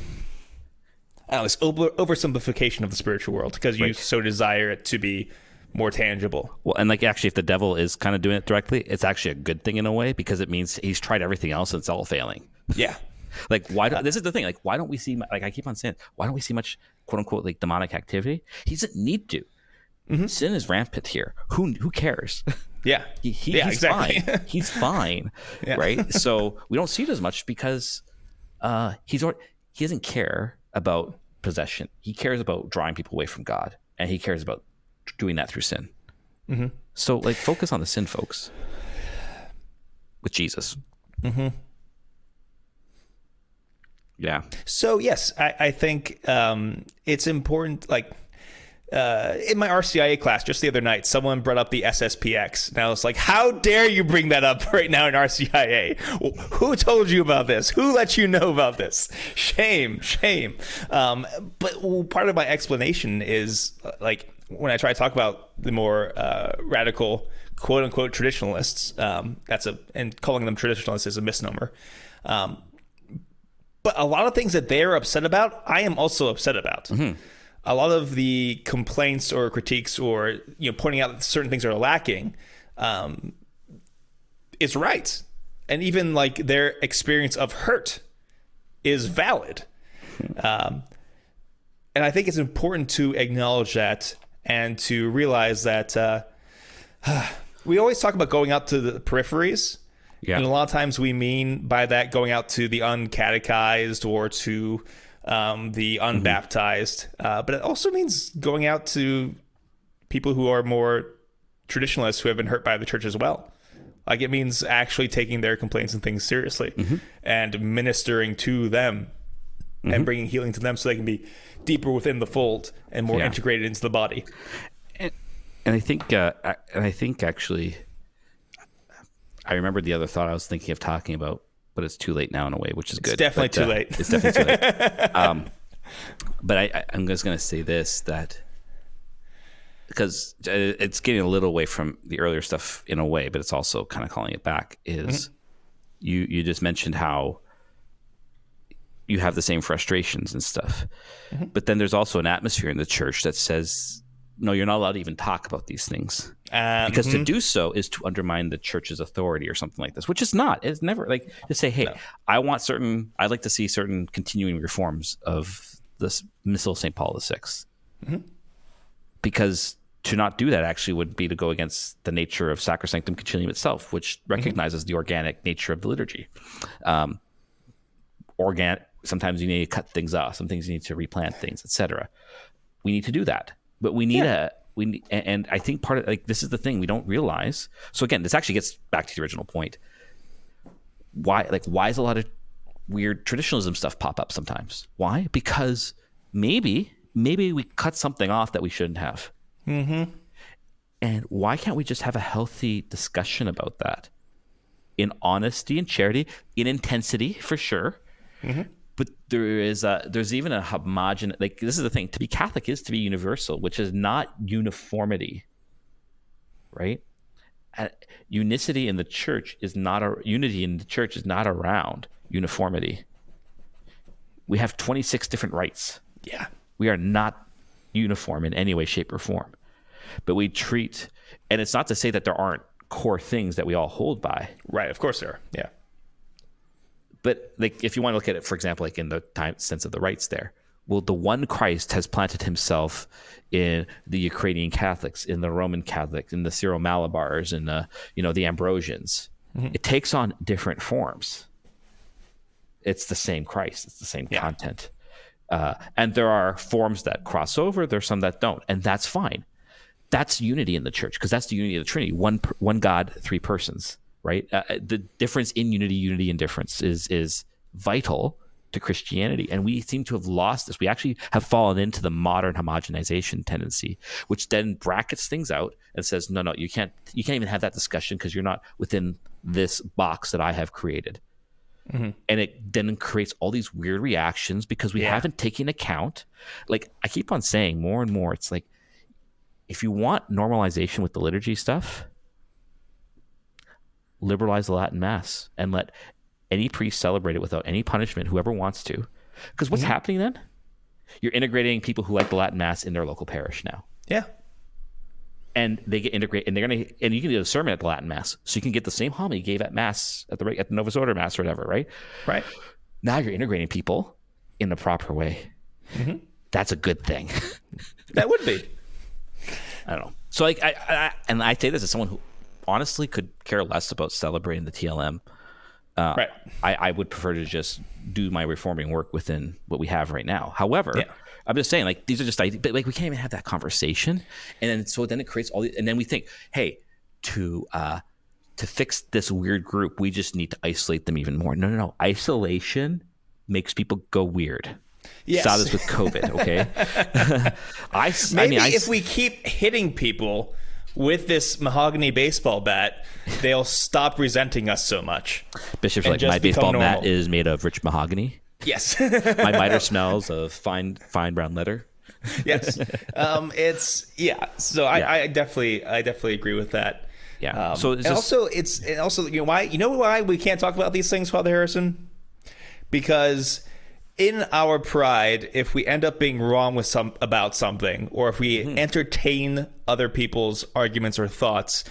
[1.30, 3.96] I don't know, over, oversimplification of the spiritual world because you Right.
[3.96, 5.30] so desire it to be
[5.74, 6.58] more tangible.
[6.64, 9.32] Well, and like actually, if the devil is kind of doing it directly, it's actually
[9.32, 11.90] a good thing in a way because it means he's tried everything else and it's
[11.90, 12.48] all failing.
[12.76, 12.96] Yeah.
[13.52, 13.88] Like, why?
[13.90, 14.46] Do, this is the thing.
[14.46, 15.16] Like, why don't we see?
[15.16, 18.42] Like, I keep on saying, why don't we see much quote unquote like demonic activity?
[18.66, 19.44] He doesn't need to.
[20.28, 21.36] Sin is rampant here.
[21.52, 22.44] Who who cares?
[22.84, 23.04] Yeah.
[23.22, 24.20] He, he- yeah, he's exactly.
[24.22, 24.42] fine.
[24.48, 25.32] He's fine,
[25.66, 25.76] Yeah.
[25.76, 26.12] right?
[26.14, 28.02] So we don't see it as much because
[28.62, 29.40] uh, he's already,
[29.74, 31.90] he doesn't care about possession.
[32.00, 34.64] He cares about drawing people away from God, and he cares about
[35.18, 35.90] doing that through sin.
[36.50, 36.68] Mm-hmm.
[36.94, 38.52] So, like, focus on the sin, folks,
[40.22, 40.78] with Jesus.
[41.22, 41.48] Mm-hmm.
[44.20, 47.88] Yeah, So yes, I, I think um, it's important.
[47.88, 48.12] Like
[48.92, 52.78] uh, in my RCIA class just the other night, someone brought up the SSPX, and
[52.78, 56.00] I was like, "How dare you bring that up right now in RCIA?
[56.54, 57.70] Who told you about this?
[57.70, 59.10] Who let you know about this?
[59.36, 60.58] Shame, shame."
[60.90, 61.28] Um,
[61.60, 65.72] but part of my explanation is uh, like when I try to talk about the
[65.72, 67.28] more uh, radical
[67.58, 68.98] quote unquote traditionalists.
[68.98, 71.74] Um, that's a and calling them traditionalists is a misnomer.
[72.24, 72.62] Um,
[73.84, 76.90] but a lot of things that they're upset about, I am also upset about.
[77.68, 81.66] A lot of the complaints or critiques or you know pointing out that certain things
[81.66, 82.36] are lacking
[82.78, 83.34] um,
[84.60, 85.22] is right,
[85.68, 88.00] and even like their experience of hurt
[88.84, 89.64] is valid.
[90.42, 90.84] Um,
[91.94, 94.16] and I think it's important to acknowledge that
[94.46, 96.24] and to realize that uh,
[97.66, 99.78] we always talk about going out to the peripheries.
[100.22, 100.38] Yeah.
[100.38, 104.30] And a lot of times we mean by that going out to the uncatechized or
[104.30, 104.84] to
[105.28, 107.08] um, the unbaptized.
[107.20, 109.36] Uh, but it also means going out to
[110.10, 111.06] people who are more
[111.68, 113.52] traditionalists who have been hurt by the church as well.
[114.08, 116.74] Like it means actually taking their complaints and things seriously
[117.24, 119.08] and ministering to them
[119.84, 121.26] and bringing healing to them so they can be
[121.66, 123.26] deeper within the fold and more Yeah.
[123.26, 124.24] integrated into the body.
[124.96, 125.12] and,
[125.66, 127.76] and I think, uh, I- and I think actually,
[129.46, 131.42] I remember the other thought I was thinking of talking about,
[131.78, 133.14] but it's too late now in a way, which is good.
[133.14, 134.00] It's definitely But, too uh, late.
[134.00, 135.10] It's definitely too late.
[135.16, 135.46] um,
[136.42, 138.42] but I, I'm just going to say this that
[139.88, 143.40] because uh, it's getting a little away from the earlier stuff in a way, but
[143.42, 144.80] it's also kind of calling it back.
[144.86, 145.30] Is
[146.00, 147.42] you you just mentioned how
[149.08, 150.88] you have the same frustrations and stuff,
[151.54, 154.02] but then there's also an atmosphere in the church that says
[154.40, 157.72] no, you're not allowed to even talk about these things Um, because to do so
[157.74, 160.64] is to undermine the church's authority or something like this, which is not.
[160.64, 161.88] It's never like to say, "Hey,
[162.28, 163.12] I want certain.
[163.20, 166.96] I'd like to see certain continuing reforms of this missal St.
[166.96, 168.16] Paul VI,"
[169.22, 173.16] because to not do that actually would be to go against the nature of Sacrosanctum
[173.16, 176.28] Concilium itself, which recognizes the organic nature of the liturgy.
[176.86, 177.20] Um,
[178.40, 178.84] organic.
[179.04, 180.36] Sometimes you need to cut things off.
[180.36, 182.08] Some things you need to replant things, etc.
[182.84, 186.00] We need to do that, but we need a we and and I think part
[186.00, 187.68] of like this is the thing we don't realize.
[187.92, 189.78] So again, this actually gets back to the original point.
[191.14, 192.30] Why like why is a lot of
[192.88, 194.88] weird traditionalism stuff pop up sometimes?
[194.96, 195.28] Why?
[195.32, 195.94] Because
[196.32, 199.32] maybe maybe we cut something off that we shouldn't have.
[199.68, 200.12] Mm-hmm.
[201.02, 204.10] And why can't we just have a healthy discussion about that?
[204.98, 208.00] In honesty and charity, in intensity for sure.
[208.44, 208.68] But
[209.30, 212.70] there is a, there's even a homogen like this is the thing to be Catholic
[212.70, 215.46] is to be universal, which is not uniformity,
[216.72, 217.02] right?
[217.78, 217.90] Uh,
[218.30, 223.04] unicity in the church is not a unity in the church is not around uniformity.
[224.48, 226.00] We have 26 different rites.
[226.24, 226.48] Yeah.
[226.78, 227.48] We are not
[227.94, 229.54] uniform in any way, shape, or form.
[230.26, 231.10] But we treat,
[231.50, 234.50] and it's not to say that there aren't core things that we all hold by.
[234.70, 234.90] Right.
[234.90, 235.40] Of course there are.
[235.52, 235.68] Yeah.
[237.28, 239.56] But like, if you want to look at it, for example, like in the time
[239.58, 240.54] sense of the rites, there,
[240.88, 243.06] well, the one Christ has planted himself
[243.52, 248.24] in the Ukrainian Catholics, in the Roman Catholics, in the Syro Malabars, in the you
[248.24, 249.28] know the Ambrosians.
[249.74, 251.48] It takes on different forms.
[252.84, 253.88] It's the same Christ.
[253.88, 254.90] It's the same content.
[255.50, 257.86] Uh, and there are forms that cross over.
[257.86, 259.44] There's some that don't, and that's fine.
[260.12, 263.14] That's unity in the church because that's the unity of the Trinity: one one God,
[263.20, 263.98] three persons.
[264.28, 264.46] Right.
[264.52, 268.38] Uh, the difference in unity, unity, and difference is is vital
[268.74, 270.80] to Christianity, and we seem to have lost this.
[270.82, 273.98] We actually have fallen into the modern homogenization tendency,
[274.28, 276.92] which then brackets things out and says, "No, no, you can't.
[277.14, 280.72] You can't even have that discussion because you're not within this box that I have
[280.74, 281.20] created."
[281.94, 285.14] and it then creates all these weird reactions because we Yeah.
[285.14, 286.26] haven't taken account
[286.68, 288.66] like i keep on saying more and more it's like
[289.70, 292.04] if you want normalization with the liturgy stuff
[294.22, 295.92] liberalize the latin mass and let
[296.52, 299.06] any priest celebrate it without any punishment whoever wants to
[299.52, 300.40] because what's happening then
[301.22, 304.24] you're integrating people who like the latin mass in their local parish now Yeah.
[305.56, 307.88] and they get integrated, and they're gonna, and you can do a sermon at the
[307.88, 310.46] Latin Mass, so you can get the same homily you gave at Mass at the
[310.60, 311.88] at the Novus Ordo Mass or whatever, right?
[312.28, 312.44] Right.
[313.02, 314.16] Now you're integrating people
[314.60, 315.52] in the proper way.
[315.96, 316.18] Mm-hmm.
[316.52, 317.30] That's a good thing.
[318.14, 318.68] That would be.
[319.88, 320.14] I don't know.
[320.30, 322.20] So like, I, I and I say this as someone who
[322.68, 325.20] honestly could care less about celebrating the TLM.
[325.98, 326.30] right.
[326.64, 327.82] I, I would prefer to just
[328.14, 330.54] do my reforming work within what we have right now.
[330.56, 331.06] However, Yeah.
[331.46, 333.46] I'm just saying, like these are just ideas, but like we can't even have that
[333.46, 334.22] conversation,
[334.62, 336.80] and then so then it creates all, the, and then we think, hey,
[337.24, 338.00] to uh,
[338.58, 341.56] to fix this weird group, we just need to isolate them even more.
[341.56, 341.94] No, no, no.
[342.02, 343.02] Isolation
[343.48, 344.76] makes people go weird.
[345.26, 345.44] Yes.
[345.46, 346.32] Saw this with COVID.
[346.32, 346.68] Okay,
[347.94, 350.54] I Maybe mean, I, if we keep hitting people
[350.98, 353.06] with this mahogany baseball bat,
[353.42, 355.46] they'll stop resenting us so much.
[355.80, 358.42] Bishops like my baseball mat normal." is made of rich mahogany.
[358.66, 359.00] Yes.
[359.38, 361.86] My miter smells of fine fine brown leather.
[362.44, 362.80] yes.
[363.16, 364.48] Um, it's yeah.
[364.58, 365.12] So I, Yeah.
[365.12, 367.08] I definitely I definitely agree with that.
[367.40, 367.72] Yeah.
[367.72, 370.22] Um, so it's and just, also it's and also you know why you know why
[370.22, 372.10] we can't talk about these things, Father Harrison?
[372.90, 373.67] Because
[374.18, 378.40] in our pride, if we end up being wrong with some about something, or if
[378.40, 378.78] we Mm-hmm.
[378.80, 381.84] entertain other people's arguments or thoughts,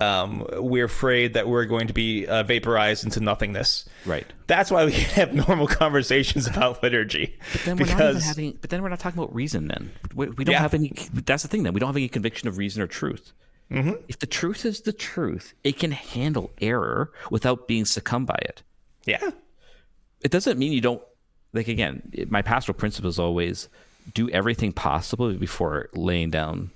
[0.00, 3.88] um, we're afraid that we're going to be uh, vaporized into nothingness.
[4.04, 4.26] Right.
[4.48, 7.38] That's why we have normal conversations about liturgy.
[7.64, 8.58] then we're not even because having.
[8.60, 9.68] But then we're not talking about reason.
[9.68, 10.60] Then we, we don't Yeah.
[10.60, 10.92] have any.
[11.12, 11.62] That's the thing.
[11.62, 13.32] Then we don't have any conviction of reason or truth.
[13.70, 13.92] Mm-hmm.
[14.08, 18.62] If the truth is the truth, it can handle error without being succumbed by it.
[19.06, 19.30] yeah,
[20.20, 21.02] It doesn't mean you don't.
[21.52, 23.68] Like again, it- my pastoral principle is always
[24.14, 26.70] do everything possible before laying down.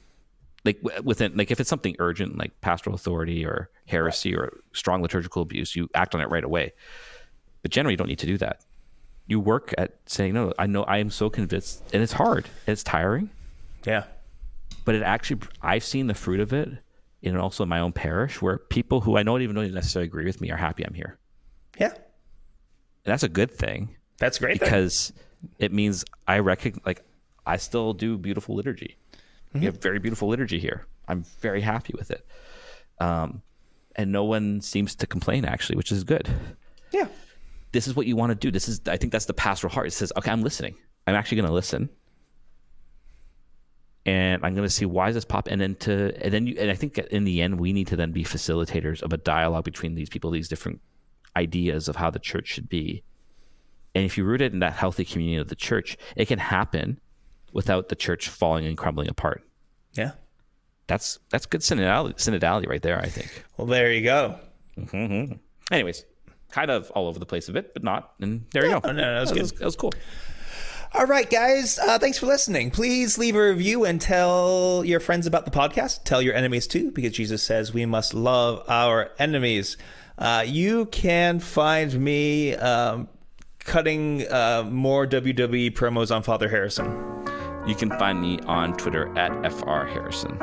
[0.64, 5.42] Like within, like if it's something urgent, like pastoral authority or heresy or strong liturgical
[5.42, 6.72] abuse, you act on it right away.
[7.62, 8.64] But generally, you don't need to do that.
[9.28, 12.84] You work at saying, "No, I know I am so convinced," and it's hard, it's
[12.84, 13.30] tiring,
[13.84, 14.04] yeah,
[14.84, 16.68] but it actually I've seen the fruit of it
[17.24, 20.26] and also in my own parish, where people who I don't even know necessarily agree
[20.26, 21.18] with me are happy I'm here,
[21.78, 21.88] yeah.
[21.92, 21.96] and
[23.04, 24.60] that's a good thing That's great.
[24.60, 25.12] because
[25.58, 27.04] it means I recognize, like,
[27.46, 28.96] I still do beautiful liturgy.
[29.54, 30.84] We have very beautiful liturgy here.
[31.08, 32.26] I'm very happy with it.
[33.00, 33.42] Um,
[33.94, 36.28] and no one seems to complain, actually, which is good.
[36.92, 37.08] Yeah.
[37.72, 38.50] This is what you want to do.
[38.50, 39.86] This is, I think that's the pastoral heart.
[39.86, 40.76] It says, okay, I'm listening.
[41.06, 41.88] I'm actually going to listen.
[44.04, 46.56] And I'm going to see why is this pop, and then to, and then you,
[46.58, 49.64] and I think in the end, we need to then be facilitators of a dialogue
[49.64, 50.80] between these people, these different
[51.34, 53.02] ideas of how the church should be.
[53.96, 57.00] And if you root it in that healthy community of the church, it can happen
[57.54, 59.42] without the church falling and crumbling apart.
[59.94, 60.12] Yeah.
[60.86, 63.42] That's that's good synodality, synodality right there, I think.
[63.56, 64.38] Well, there you go.
[65.72, 66.04] Anyways,
[66.50, 68.12] kind of all over the place a bit, but not.
[68.20, 68.80] And there you go.
[68.84, 69.46] no, no, that was good.
[69.58, 69.94] That was cool.
[70.92, 71.78] All right, guys.
[71.78, 72.70] Uh, thanks for listening.
[72.70, 76.04] Please leave a review and tell your friends about the podcast.
[76.04, 79.78] Tell your enemies too, because Jesus says we must love our enemies.
[80.18, 83.08] Uh, you can find me um,
[83.66, 86.86] cutting uh, more WWE promos on Father Harrison.
[87.66, 90.38] You can find me on Twitter at FR Harrison.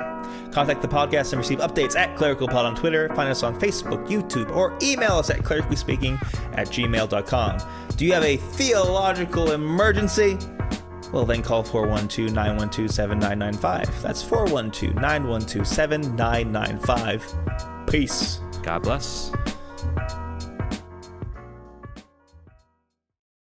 [0.51, 3.07] Contact the podcast and receive updates at ClericalPod on Twitter.
[3.15, 6.21] Find us on Facebook, YouTube, or email us at clericallyspeaking
[6.57, 7.61] at gmail.com.
[7.95, 10.37] Do you have a theological emergency?
[11.13, 14.01] Well, then call 412 912 7995.
[14.01, 17.87] That's 412 912 7995.
[17.87, 18.41] Peace.
[18.63, 19.31] God bless.